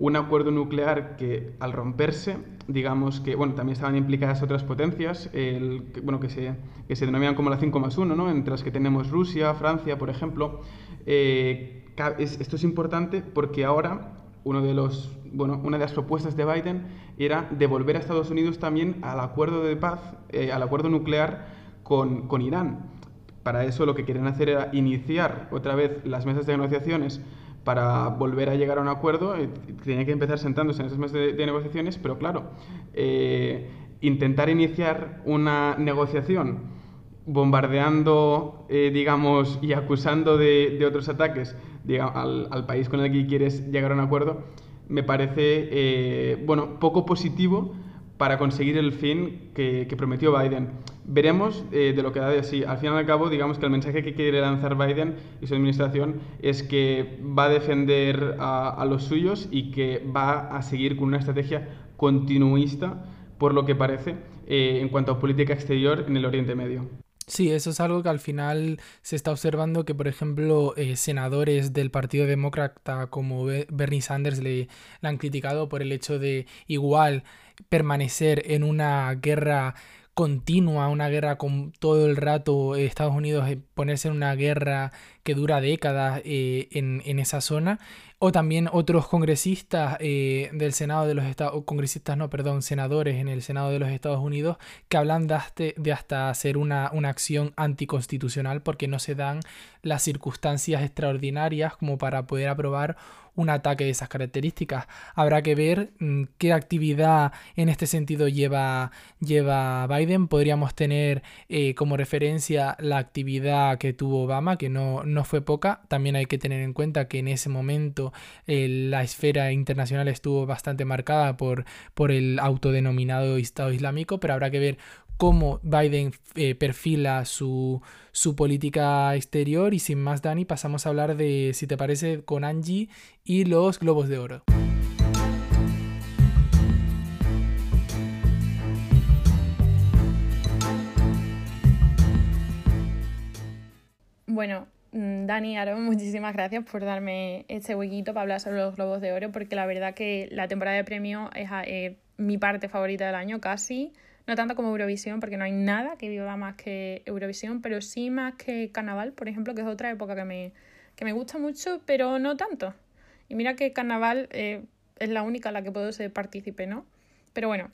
Un 0.00 0.16
acuerdo 0.16 0.50
nuclear 0.50 1.16
que 1.16 1.52
al 1.60 1.72
romperse, 1.72 2.38
digamos 2.66 3.20
que, 3.20 3.34
bueno, 3.36 3.52
también 3.54 3.74
estaban 3.74 3.96
implicadas 3.96 4.42
otras 4.42 4.64
potencias, 4.64 5.28
el, 5.34 5.92
bueno, 6.02 6.20
que 6.20 6.30
se, 6.30 6.54
que 6.88 6.96
se 6.96 7.04
denominan 7.04 7.34
como 7.34 7.50
la 7.50 7.58
5 7.58 7.78
más 7.80 7.98
1, 7.98 8.16
¿no? 8.16 8.30
entre 8.30 8.50
las 8.50 8.62
que 8.62 8.70
tenemos 8.70 9.10
Rusia, 9.10 9.52
Francia, 9.52 9.98
por 9.98 10.08
ejemplo. 10.08 10.62
Eh, 11.04 11.84
esto 12.18 12.56
es 12.56 12.64
importante 12.64 13.20
porque 13.20 13.66
ahora 13.66 14.22
uno 14.42 14.62
de 14.62 14.72
los, 14.72 15.10
bueno, 15.34 15.60
una 15.62 15.76
de 15.76 15.84
las 15.84 15.92
propuestas 15.92 16.34
de 16.34 16.46
Biden 16.46 16.86
era 17.18 17.46
devolver 17.50 17.96
a 17.96 17.98
Estados 17.98 18.30
Unidos 18.30 18.58
también 18.58 18.96
al 19.02 19.20
acuerdo 19.20 19.62
de 19.62 19.76
paz, 19.76 20.00
eh, 20.30 20.50
al 20.50 20.62
acuerdo 20.62 20.88
nuclear 20.88 21.48
con, 21.82 22.26
con 22.26 22.40
Irán. 22.40 22.86
Para 23.42 23.66
eso 23.66 23.84
lo 23.84 23.94
que 23.94 24.06
quieren 24.06 24.26
hacer 24.26 24.48
era 24.48 24.70
iniciar 24.72 25.48
otra 25.50 25.74
vez 25.74 26.02
las 26.06 26.24
mesas 26.24 26.46
de 26.46 26.56
negociaciones 26.56 27.20
para 27.64 28.08
volver 28.08 28.48
a 28.48 28.54
llegar 28.54 28.78
a 28.78 28.80
un 28.80 28.88
acuerdo, 28.88 29.36
eh, 29.36 29.48
tenía 29.84 30.04
que 30.04 30.12
empezar 30.12 30.38
sentándose 30.38 30.80
en 30.80 30.86
esas 30.86 30.98
mesas 30.98 31.14
de, 31.14 31.46
negociaciones, 31.46 31.98
pero 31.98 32.18
claro, 32.18 32.50
eh, 32.94 33.68
intentar 34.00 34.48
iniciar 34.48 35.20
una 35.24 35.76
negociación 35.78 36.80
bombardeando, 37.26 38.66
eh, 38.68 38.90
digamos, 38.92 39.58
y 39.62 39.72
acusando 39.74 40.36
de, 40.38 40.84
otros 40.86 41.08
ataques 41.08 41.54
al, 41.88 42.48
al, 42.50 42.66
país 42.66 42.88
con 42.88 43.00
el 43.00 43.12
que 43.12 43.26
quieres 43.26 43.70
llegar 43.70 43.92
a 43.92 43.94
un 43.94 44.00
acuerdo, 44.00 44.44
me 44.88 45.02
parece, 45.02 46.36
bueno, 46.44 46.80
poco 46.80 47.06
positivo 47.06 47.74
para 48.20 48.36
conseguir 48.36 48.76
el 48.76 48.92
fin 48.92 49.50
que, 49.54 49.86
prometió 49.96 50.38
Biden. 50.38 50.68
Veremos 51.04 51.64
eh, 51.72 51.92
de 51.94 52.02
lo 52.02 52.12
que 52.12 52.20
da 52.20 52.28
de 52.28 52.42
sí. 52.42 52.62
Al 52.64 52.78
fin 52.78 52.92
y 52.92 52.96
al 52.96 53.06
cabo, 53.06 53.28
digamos 53.28 53.58
que 53.58 53.66
el 53.66 53.72
mensaje 53.72 54.02
que 54.02 54.14
quiere 54.14 54.40
lanzar 54.40 54.76
Biden 54.76 55.16
y 55.40 55.46
su 55.46 55.54
administración 55.54 56.20
es 56.40 56.62
que 56.62 57.18
va 57.22 57.44
a 57.44 57.48
defender 57.48 58.36
a, 58.38 58.84
los 58.88 59.04
suyos 59.04 59.48
y 59.50 59.70
que 59.70 60.04
va 60.14 60.56
a 60.56 60.62
seguir 60.62 60.96
con 60.96 61.08
una 61.08 61.18
estrategia 61.18 61.68
continuista, 61.96 63.04
por 63.38 63.54
lo 63.54 63.64
que 63.64 63.74
parece, 63.74 64.16
eh, 64.46 64.78
en 64.80 64.88
cuanto 64.88 65.12
a 65.12 65.18
política 65.18 65.52
exterior 65.52 66.04
en 66.06 66.16
el 66.16 66.24
Oriente 66.24 66.54
Medio. 66.54 66.88
Sí, 67.30 67.48
eso 67.52 67.70
es 67.70 67.78
algo 67.78 68.02
que 68.02 68.08
al 68.08 68.18
final 68.18 68.80
se 69.02 69.14
está 69.14 69.30
observando 69.30 69.84
que, 69.84 69.94
por 69.94 70.08
ejemplo, 70.08 70.74
eh, 70.76 70.96
senadores 70.96 71.72
del 71.72 71.92
Partido 71.92 72.26
Demócrata 72.26 73.06
como 73.06 73.44
Bernie 73.44 74.02
Sanders 74.02 74.40
le, 74.40 74.68
han 75.00 75.16
criticado 75.16 75.68
por 75.68 75.80
el 75.80 75.92
hecho 75.92 76.18
de 76.18 76.46
igual 76.66 77.22
permanecer 77.68 78.42
en 78.46 78.64
una 78.64 79.14
guerra 79.14 79.76
continua, 80.20 80.88
una 80.88 81.08
guerra 81.08 81.38
con 81.38 81.72
todo 81.72 82.04
el 82.04 82.14
rato 82.14 82.76
Estados 82.76 83.14
Unidos 83.14 83.48
eh, 83.48 83.58
ponerse 83.72 84.08
en 84.08 84.14
una 84.14 84.34
guerra 84.34 84.92
que 85.22 85.34
dura 85.34 85.62
décadas 85.62 86.20
eh, 86.26 86.68
en, 86.72 87.00
en, 87.06 87.18
esa 87.18 87.40
zona, 87.40 87.80
o 88.18 88.30
también 88.30 88.68
otros 88.70 89.08
congresistas 89.08 89.96
eh, 89.98 90.50
del 90.52 90.74
Senado 90.74 91.06
de 91.06 91.14
los 91.14 91.24
Estados, 91.24 91.64
congresistas 91.64 92.18
no, 92.18 92.28
perdón, 92.28 92.60
senadores 92.60 93.16
en 93.16 93.28
el 93.28 93.40
Senado 93.40 93.70
de 93.70 93.78
los 93.78 93.88
Estados 93.88 94.20
Unidos 94.20 94.58
que 94.90 94.98
hablan 94.98 95.26
de, 95.26 95.74
de 95.78 95.92
hasta 95.94 96.28
hacer 96.28 96.58
una, 96.58 96.90
una 96.92 97.08
acción 97.08 97.54
anticonstitucional 97.56 98.60
porque 98.60 98.88
no 98.88 98.98
se 98.98 99.14
dan 99.14 99.40
las 99.80 100.02
circunstancias 100.02 100.82
extraordinarias 100.82 101.78
como 101.78 101.96
para 101.96 102.26
poder 102.26 102.50
aprobar 102.50 102.98
un 103.40 103.50
ataque 103.50 103.84
de 103.84 103.90
esas 103.90 104.08
características. 104.08 104.86
Habrá 105.14 105.42
que 105.42 105.54
ver 105.54 105.92
mm, 105.98 106.24
qué 106.38 106.52
actividad 106.52 107.32
en 107.56 107.68
este 107.68 107.86
sentido 107.86 108.28
lleva, 108.28 108.92
lleva 109.20 109.86
Biden. 109.86 110.28
Podríamos 110.28 110.74
tener 110.74 111.22
eh, 111.48 111.74
como 111.74 111.96
referencia 111.96 112.76
la 112.78 112.98
actividad 112.98 113.78
que 113.78 113.92
tuvo 113.92 114.24
Obama, 114.24 114.58
que 114.58 114.68
no, 114.68 115.04
no, 115.04 115.24
fue 115.24 115.40
poca. 115.42 115.82
También 115.88 116.16
hay 116.16 116.26
que 116.26 116.38
tener 116.38 116.60
en 116.60 116.72
cuenta 116.72 117.08
que 117.08 117.18
en 117.18 117.28
ese 117.28 117.48
momento 117.48 118.12
eh, 118.46 118.68
la 118.68 119.02
esfera 119.02 119.52
internacional 119.52 120.08
estuvo 120.08 120.46
bastante 120.46 120.84
marcada 120.84 121.36
por, 121.36 121.64
por 121.94 122.12
el 122.12 122.38
autodenominado 122.38 123.36
Estado 123.36 123.72
Islámico, 123.72 124.20
pero 124.20 124.34
habrá 124.34 124.50
que 124.50 124.58
ver 124.58 124.78
cómo 125.20 125.60
Biden 125.62 126.12
eh, 126.34 126.54
perfila 126.54 127.26
su, 127.26 127.82
su, 128.10 128.34
política 128.34 129.14
exterior. 129.14 129.74
Y 129.74 129.78
sin 129.78 130.00
más, 130.00 130.22
Dani, 130.22 130.46
pasamos 130.46 130.86
a 130.86 130.88
hablar 130.88 131.14
de, 131.14 131.50
si 131.52 131.66
te 131.66 131.76
parece, 131.76 132.24
con 132.24 132.42
Angie 132.42 132.88
y 133.22 133.44
los 133.44 133.78
globos 133.78 134.08
de 134.08 134.16
oro. 134.16 134.44
Bueno, 144.26 144.68
mm, 144.92 145.26
Dani, 145.26 145.58
Aaron, 145.58 145.84
muchísimas 145.84 146.32
gracias 146.32 146.64
por 146.64 146.82
darme 146.82 147.44
este 147.48 147.74
huequito 147.74 148.14
para 148.14 148.22
hablar 148.22 148.40
sobre 148.40 148.60
los 148.60 148.74
Globos 148.74 149.02
de 149.02 149.12
Oro, 149.12 149.30
porque 149.32 149.54
la 149.54 149.66
verdad 149.66 149.92
que 149.92 150.30
la 150.32 150.48
temporada 150.48 150.78
de 150.78 150.84
premio 150.84 151.28
es 151.34 151.50
eh, 151.66 151.98
mi 152.16 152.38
parte 152.38 152.70
favorita 152.70 153.04
del 153.04 153.16
año, 153.16 153.38
casi 153.38 153.92
no 154.30 154.36
tanto 154.36 154.54
como 154.54 154.68
Eurovisión, 154.68 155.18
porque 155.18 155.36
no 155.36 155.42
hay 155.42 155.50
nada 155.50 155.96
que 155.96 156.08
viva 156.08 156.36
más 156.36 156.54
que 156.54 157.02
Eurovisión, 157.04 157.60
pero 157.62 157.80
sí 157.80 158.10
más 158.10 158.34
que 158.34 158.70
Carnaval, 158.70 159.12
por 159.12 159.28
ejemplo, 159.28 159.56
que 159.56 159.62
es 159.62 159.66
otra 159.66 159.90
época 159.90 160.14
que 160.14 160.22
me, 160.22 160.52
que 160.94 161.04
me 161.04 161.12
gusta 161.12 161.36
mucho, 161.38 161.82
pero 161.84 162.20
no 162.20 162.36
tanto. 162.36 162.72
Y 163.28 163.34
mira 163.34 163.56
que 163.56 163.72
Carnaval 163.72 164.28
eh, 164.30 164.66
es 165.00 165.08
la 165.08 165.22
única 165.22 165.48
en 165.48 165.54
la 165.54 165.62
que 165.62 165.72
puedo 165.72 165.90
ser 165.90 166.12
partícipe, 166.12 166.68
¿no? 166.68 166.86
Pero 167.32 167.48
bueno, 167.48 167.72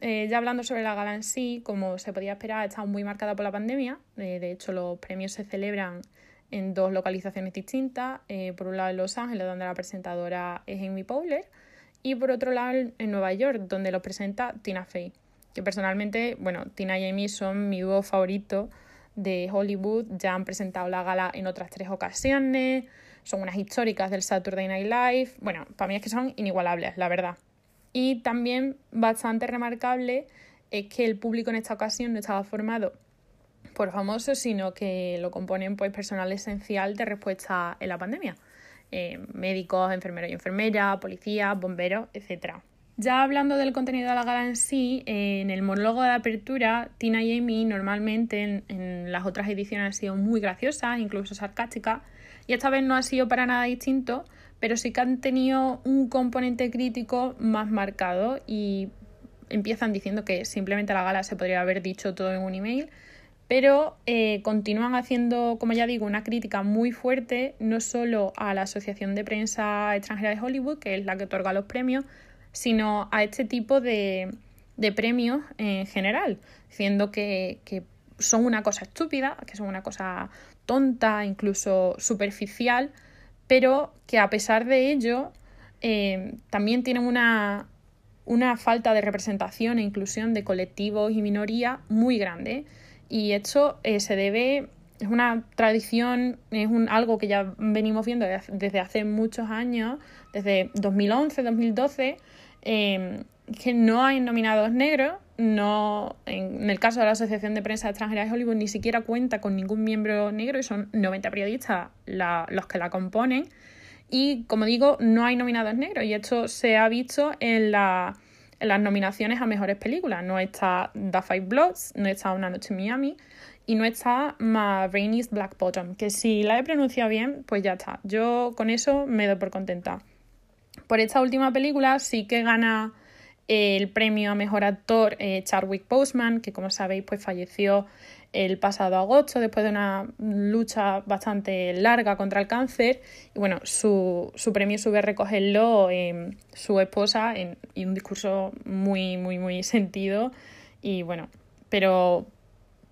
eh, 0.00 0.28
ya 0.30 0.38
hablando 0.38 0.62
sobre 0.62 0.84
la 0.84 0.94
gala 0.94 1.12
en 1.12 1.24
sí, 1.24 1.60
como 1.64 1.98
se 1.98 2.12
podía 2.12 2.34
esperar, 2.34 2.68
estado 2.68 2.86
muy 2.86 3.02
marcada 3.02 3.34
por 3.34 3.42
la 3.42 3.50
pandemia. 3.50 3.98
Eh, 4.16 4.38
de 4.38 4.52
hecho, 4.52 4.70
los 4.70 5.00
premios 5.00 5.32
se 5.32 5.42
celebran 5.42 6.02
en 6.52 6.72
dos 6.72 6.92
localizaciones 6.92 7.52
distintas. 7.52 8.20
por 8.56 8.68
un 8.68 8.76
lado 8.76 8.90
en 8.90 8.96
Los 8.96 9.18
Ángeles, 9.18 9.44
donde 9.44 9.64
la 9.64 9.74
presentadora 9.74 10.62
es 10.66 10.80
Amy 10.88 11.02
Powler, 11.02 11.46
y 12.04 12.14
por 12.14 12.30
otro 12.30 12.52
lado 12.52 12.92
en 12.96 13.10
Nueva 13.10 13.32
York, 13.32 13.62
donde 13.62 13.90
lo 13.90 14.00
presenta 14.02 14.54
Tina 14.62 14.84
Fey 14.84 15.12
que 15.56 15.62
personalmente, 15.62 16.36
bueno, 16.38 16.66
Tina 16.74 16.98
y 16.98 17.08
Amy 17.08 17.30
son 17.30 17.70
mi 17.70 17.80
dúo 17.80 18.02
favorito 18.02 18.68
de 19.14 19.48
Hollywood, 19.50 20.04
ya 20.10 20.34
han 20.34 20.44
presentado 20.44 20.86
la 20.90 21.02
gala 21.02 21.30
en 21.32 21.46
otras 21.46 21.70
tres 21.70 21.88
ocasiones, 21.88 22.84
son 23.24 23.40
unas 23.40 23.56
históricas 23.56 24.10
del 24.10 24.20
Saturday 24.20 24.68
Night 24.68 24.84
Live, 24.84 25.30
bueno, 25.40 25.64
para 25.76 25.88
mí 25.88 25.96
es 25.96 26.02
que 26.02 26.10
son 26.10 26.34
inigualables, 26.36 26.98
la 26.98 27.08
verdad. 27.08 27.38
Y 27.94 28.16
también 28.16 28.76
bastante 28.92 29.46
remarcable 29.46 30.26
es 30.70 30.88
que 30.88 31.06
el 31.06 31.18
público 31.18 31.48
en 31.48 31.56
esta 31.56 31.72
ocasión 31.72 32.12
no 32.12 32.18
estaba 32.18 32.44
formado 32.44 32.92
por 33.74 33.90
famosos, 33.92 34.38
sino 34.38 34.74
que 34.74 35.16
lo 35.22 35.30
componen 35.30 35.76
pues 35.76 35.90
personal 35.90 36.30
esencial 36.32 36.96
de 36.96 37.06
respuesta 37.06 37.78
en 37.80 37.88
la 37.88 37.96
pandemia. 37.96 38.36
Eh, 38.92 39.18
médicos, 39.32 39.90
enfermeros 39.90 40.28
y 40.28 40.34
enfermeras, 40.34 40.98
policías, 40.98 41.58
bomberos, 41.58 42.08
etcétera. 42.12 42.62
Ya 42.98 43.22
hablando 43.22 43.58
del 43.58 43.74
contenido 43.74 44.08
de 44.08 44.14
la 44.14 44.24
gala 44.24 44.46
en 44.46 44.56
sí, 44.56 45.02
en 45.04 45.50
el 45.50 45.60
monólogo 45.60 46.02
de 46.02 46.12
apertura, 46.12 46.88
Tina 46.96 47.22
y 47.22 47.36
Amy 47.36 47.66
normalmente 47.66 48.62
en, 48.68 49.12
las 49.12 49.26
otras 49.26 49.50
ediciones 49.50 49.86
han 49.86 49.92
sido 49.92 50.16
muy 50.16 50.40
graciosas, 50.40 50.98
incluso 50.98 51.34
sarcásticas, 51.34 52.00
y 52.46 52.54
esta 52.54 52.70
vez 52.70 52.82
no 52.82 52.96
ha 52.96 53.02
sido 53.02 53.28
para 53.28 53.44
nada 53.44 53.64
distinto, 53.64 54.24
pero 54.60 54.78
sí 54.78 54.94
que 54.94 55.02
han 55.02 55.20
tenido 55.20 55.82
un 55.84 56.08
componente 56.08 56.70
crítico 56.70 57.36
más 57.38 57.70
marcado 57.70 58.40
y 58.46 58.88
empiezan 59.50 59.92
diciendo 59.92 60.24
que 60.24 60.46
simplemente 60.46 60.94
la 60.94 61.02
gala 61.02 61.22
se 61.22 61.36
podría 61.36 61.60
haber 61.60 61.82
dicho 61.82 62.14
todo 62.14 62.32
en 62.32 62.40
un 62.40 62.54
email, 62.54 62.88
pero 63.46 63.98
eh, 64.06 64.40
continúan 64.42 64.94
haciendo, 64.94 65.58
como 65.60 65.74
ya 65.74 65.86
digo, 65.86 66.06
una 66.06 66.24
crítica 66.24 66.62
muy 66.62 66.92
fuerte, 66.92 67.56
no 67.58 67.80
solo 67.80 68.32
a 68.38 68.54
la 68.54 68.62
Asociación 68.62 69.14
de 69.14 69.22
Prensa 69.22 69.94
Extranjera 69.94 70.34
de 70.34 70.40
Hollywood, 70.40 70.78
que 70.78 70.94
es 70.94 71.04
la 71.04 71.18
que 71.18 71.24
otorga 71.24 71.52
los 71.52 71.66
premios, 71.66 72.06
sino 72.56 73.10
a 73.12 73.22
este 73.22 73.44
tipo 73.44 73.82
de, 73.82 74.30
premios 74.96 75.42
en 75.58 75.86
general, 75.86 76.38
diciendo 76.70 77.10
que, 77.10 77.60
son 78.18 78.46
una 78.46 78.62
cosa 78.62 78.86
estúpida, 78.86 79.36
que 79.46 79.56
son 79.56 79.66
una 79.66 79.82
cosa 79.82 80.30
tonta, 80.64 81.26
incluso 81.26 81.96
superficial, 81.98 82.92
pero 83.46 83.92
que 84.06 84.18
a 84.18 84.30
pesar 84.30 84.64
de 84.64 84.90
ello 84.90 85.32
eh, 85.82 86.36
también 86.48 86.82
tienen 86.82 87.04
una, 87.04 87.66
falta 88.56 88.94
de 88.94 89.02
representación 89.02 89.78
e 89.78 89.82
inclusión 89.82 90.32
de 90.32 90.42
colectivos 90.42 91.12
y 91.12 91.20
minorías 91.20 91.80
muy 91.90 92.16
grande. 92.16 92.64
Y 93.10 93.32
esto 93.32 93.78
eh, 93.82 94.00
se 94.00 94.16
debe, 94.16 94.70
es 94.98 95.08
una 95.08 95.44
tradición, 95.56 96.38
es 96.50 96.68
un, 96.68 96.88
algo 96.88 97.18
que 97.18 97.28
ya 97.28 97.52
venimos 97.58 98.06
viendo 98.06 98.24
desde 98.24 98.80
hace 98.80 99.04
muchos 99.04 99.50
años, 99.50 99.98
desde 100.32 100.70
2011, 100.72 101.42
2012, 101.42 102.16
Em, 102.68 103.22
que 103.62 103.74
no 103.74 104.02
hay 104.02 104.18
nominados 104.18 104.72
negros, 104.72 105.18
no, 105.38 106.16
en, 106.26 106.68
el 106.68 106.80
caso 106.80 106.98
de 106.98 107.06
la 107.06 107.12
Asociación 107.12 107.54
de 107.54 107.62
Prensa 107.62 107.88
Extranjera 107.88 108.24
de 108.24 108.32
Hollywood 108.32 108.56
ni 108.56 108.66
siquiera 108.66 109.02
cuenta 109.02 109.40
con 109.40 109.54
ningún 109.54 109.84
miembro 109.84 110.32
negro 110.32 110.58
y 110.58 110.64
son 110.64 110.88
90 110.92 111.30
periodistas 111.30 111.90
los 112.06 112.66
que 112.66 112.78
la 112.78 112.90
componen. 112.90 113.48
Y 114.10 114.42
como 114.48 114.64
digo, 114.64 114.96
no 114.98 115.24
hay 115.24 115.36
nominados 115.36 115.76
negros 115.76 116.04
y 116.06 116.14
esto 116.14 116.48
se 116.48 116.76
ha 116.76 116.88
visto 116.88 117.34
en, 117.38 117.70
las 117.70 118.16
nominaciones 118.80 119.40
a 119.40 119.46
mejores 119.46 119.76
películas. 119.76 120.24
No 120.24 120.40
está 120.40 120.90
The 120.92 121.22
Five 121.22 121.46
Bloods, 121.46 121.92
no 121.94 122.08
está 122.08 122.32
Una 122.32 122.50
Noche 122.50 122.74
en 122.74 122.78
Miami 122.78 123.16
y 123.64 123.76
no 123.76 123.84
está 123.84 124.34
Ma 124.40 124.88
Rainey's 124.88 125.30
Black 125.30 125.56
Bottom, 125.56 125.94
que 125.94 126.10
si 126.10 126.42
la 126.42 126.58
he 126.58 126.64
pronunciado 126.64 127.10
bien, 127.10 127.44
pues 127.46 127.62
ya 127.62 127.74
está. 127.74 128.00
Yo 128.02 128.54
con 128.56 128.70
eso 128.70 129.06
me 129.06 129.28
doy 129.28 129.36
por 129.36 129.50
contenta. 129.50 130.02
Por 130.86 131.00
esta 131.00 131.20
última 131.20 131.52
película 131.52 131.98
sí 131.98 132.26
que 132.26 132.42
gana 132.42 132.92
eh, 133.48 133.76
el 133.76 133.88
premio 133.88 134.32
a 134.32 134.34
mejor 134.34 134.64
actor 134.64 135.16
eh, 135.18 135.42
Chadwick 135.44 135.86
que 136.42 136.52
como 136.52 136.70
sabéis 136.70 137.04
pues 137.04 137.22
falleció 137.22 137.86
el 138.32 138.58
pasado 138.58 138.96
agosto 138.96 139.40
después 139.40 139.64
de 139.64 139.70
una 139.70 140.06
lucha 140.18 141.00
bastante 141.06 141.72
larga 141.72 142.16
contra 142.16 142.40
el 142.40 142.46
cáncer. 142.46 143.00
Y 143.34 143.38
bueno, 143.38 143.60
su, 143.62 144.32
premio 144.52 144.78
sube 144.78 144.98
a 144.98 145.02
recogerlo 145.02 145.88
su 146.52 146.80
esposa 146.80 147.34
y 147.74 147.84
un 147.84 147.94
discurso 147.94 148.52
muy, 148.64 149.16
muy, 149.16 149.38
muy 149.38 149.62
sentido. 149.62 150.32
Y 150.82 151.02
bueno, 151.02 151.28
pero 151.70 152.26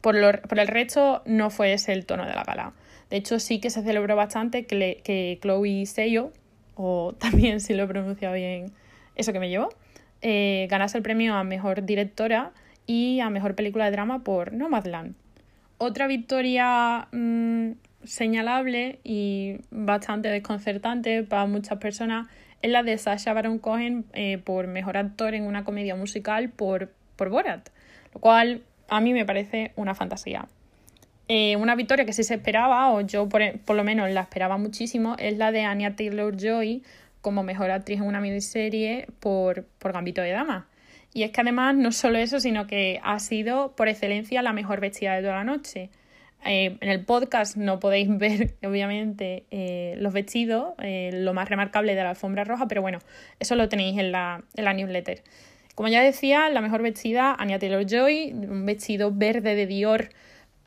por, 0.00 0.40
por 0.42 0.58
el 0.58 0.68
resto 0.68 1.22
no 1.26 1.50
fue 1.50 1.74
ese 1.74 1.92
el 1.92 2.06
tono 2.06 2.26
de 2.26 2.34
la 2.34 2.44
gala. 2.44 2.72
De 3.10 3.16
hecho, 3.16 3.38
sí 3.38 3.60
que 3.60 3.70
se 3.70 3.82
celebró 3.82 4.16
bastante 4.16 4.66
que, 4.66 5.00
que 5.04 5.38
Chloe 5.42 5.86
Seyo, 5.86 6.32
o 6.74 7.14
también 7.18 7.60
si 7.60 7.74
lo 7.74 7.84
he 7.84 7.86
pronunciado 7.86 8.34
bien, 8.34 8.72
eso 9.16 9.32
que 9.32 9.40
me 9.40 9.48
llevó, 9.48 9.68
eh, 10.22 10.66
ganase 10.70 10.98
el 10.98 11.02
premio 11.02 11.34
a 11.34 11.44
Mejor 11.44 11.84
Directora 11.84 12.52
y 12.86 13.20
a 13.20 13.30
Mejor 13.30 13.54
Película 13.54 13.86
de 13.86 13.92
Drama 13.92 14.24
por 14.24 14.52
Nomadland. 14.52 15.14
Otra 15.78 16.06
victoria 16.06 17.08
mm, 17.12 17.72
señalable 18.04 19.00
y 19.02 19.56
bastante 19.70 20.28
desconcertante 20.28 21.22
para 21.24 21.46
muchas 21.46 21.78
personas 21.78 22.28
es 22.62 22.70
la 22.70 22.82
de 22.82 22.96
Sasha 22.96 23.32
Baron 23.34 23.58
Cohen 23.58 24.06
eh, 24.12 24.38
por 24.38 24.66
Mejor 24.66 24.96
Actor 24.96 25.34
en 25.34 25.44
una 25.44 25.64
comedia 25.64 25.96
musical 25.96 26.48
por, 26.48 26.90
por 27.16 27.28
Borat, 27.28 27.68
lo 28.14 28.20
cual 28.20 28.62
a 28.88 29.00
mí 29.00 29.12
me 29.12 29.26
parece 29.26 29.72
una 29.76 29.94
fantasía. 29.94 30.46
Eh, 31.26 31.56
una 31.56 31.74
victoria 31.74 32.04
que 32.04 32.12
sí 32.12 32.22
se 32.22 32.34
esperaba, 32.34 32.90
o 32.92 33.00
yo 33.00 33.28
por, 33.28 33.42
lo 33.74 33.84
menos 33.84 34.10
la 34.10 34.22
esperaba 34.22 34.58
muchísimo, 34.58 35.16
es 35.18 35.38
la 35.38 35.52
de 35.52 35.62
Anya 35.62 35.96
Taylor 35.96 36.36
Joy 36.36 36.82
como 37.22 37.42
mejor 37.42 37.70
actriz 37.70 38.00
en 38.00 38.06
una 38.06 38.20
miniserie 38.20 39.06
por, 39.20 39.64
por 39.78 39.92
Gambito 39.92 40.20
de 40.20 40.32
Dama. 40.32 40.68
Y 41.14 41.22
es 41.22 41.30
que 41.30 41.40
además 41.40 41.74
no 41.76 41.92
solo 41.92 42.18
eso, 42.18 42.40
sino 42.40 42.66
que 42.66 43.00
ha 43.02 43.18
sido 43.20 43.74
por 43.76 43.88
excelencia 43.88 44.42
la 44.42 44.52
mejor 44.52 44.80
vestida 44.80 45.14
de 45.14 45.22
toda 45.22 45.36
la 45.36 45.44
noche. 45.44 45.88
Eh, 46.44 46.76
en 46.78 46.88
el 46.90 47.02
podcast 47.06 47.56
no 47.56 47.80
podéis 47.80 48.08
ver, 48.18 48.54
obviamente, 48.62 49.44
eh, 49.50 49.94
los 49.98 50.12
vestidos, 50.12 50.74
lo 50.78 51.32
más 51.32 51.48
remarcable 51.48 51.94
de 51.94 52.02
la 52.02 52.10
alfombra 52.10 52.44
roja, 52.44 52.68
pero 52.68 52.82
bueno, 52.82 52.98
eso 53.40 53.54
lo 53.54 53.70
tenéis 53.70 53.98
en 53.98 54.12
la, 54.12 54.42
en 54.56 54.64
la 54.64 54.74
newsletter. 54.74 55.22
Como 55.74 55.88
ya 55.88 56.02
decía, 56.02 56.50
la 56.50 56.60
mejor 56.60 56.82
vestida, 56.82 57.34
Anya 57.38 57.58
Taylor 57.58 57.86
Joy, 57.86 58.32
un 58.32 58.66
vestido 58.66 59.10
verde 59.10 59.54
de 59.54 59.66
Dior 59.66 60.10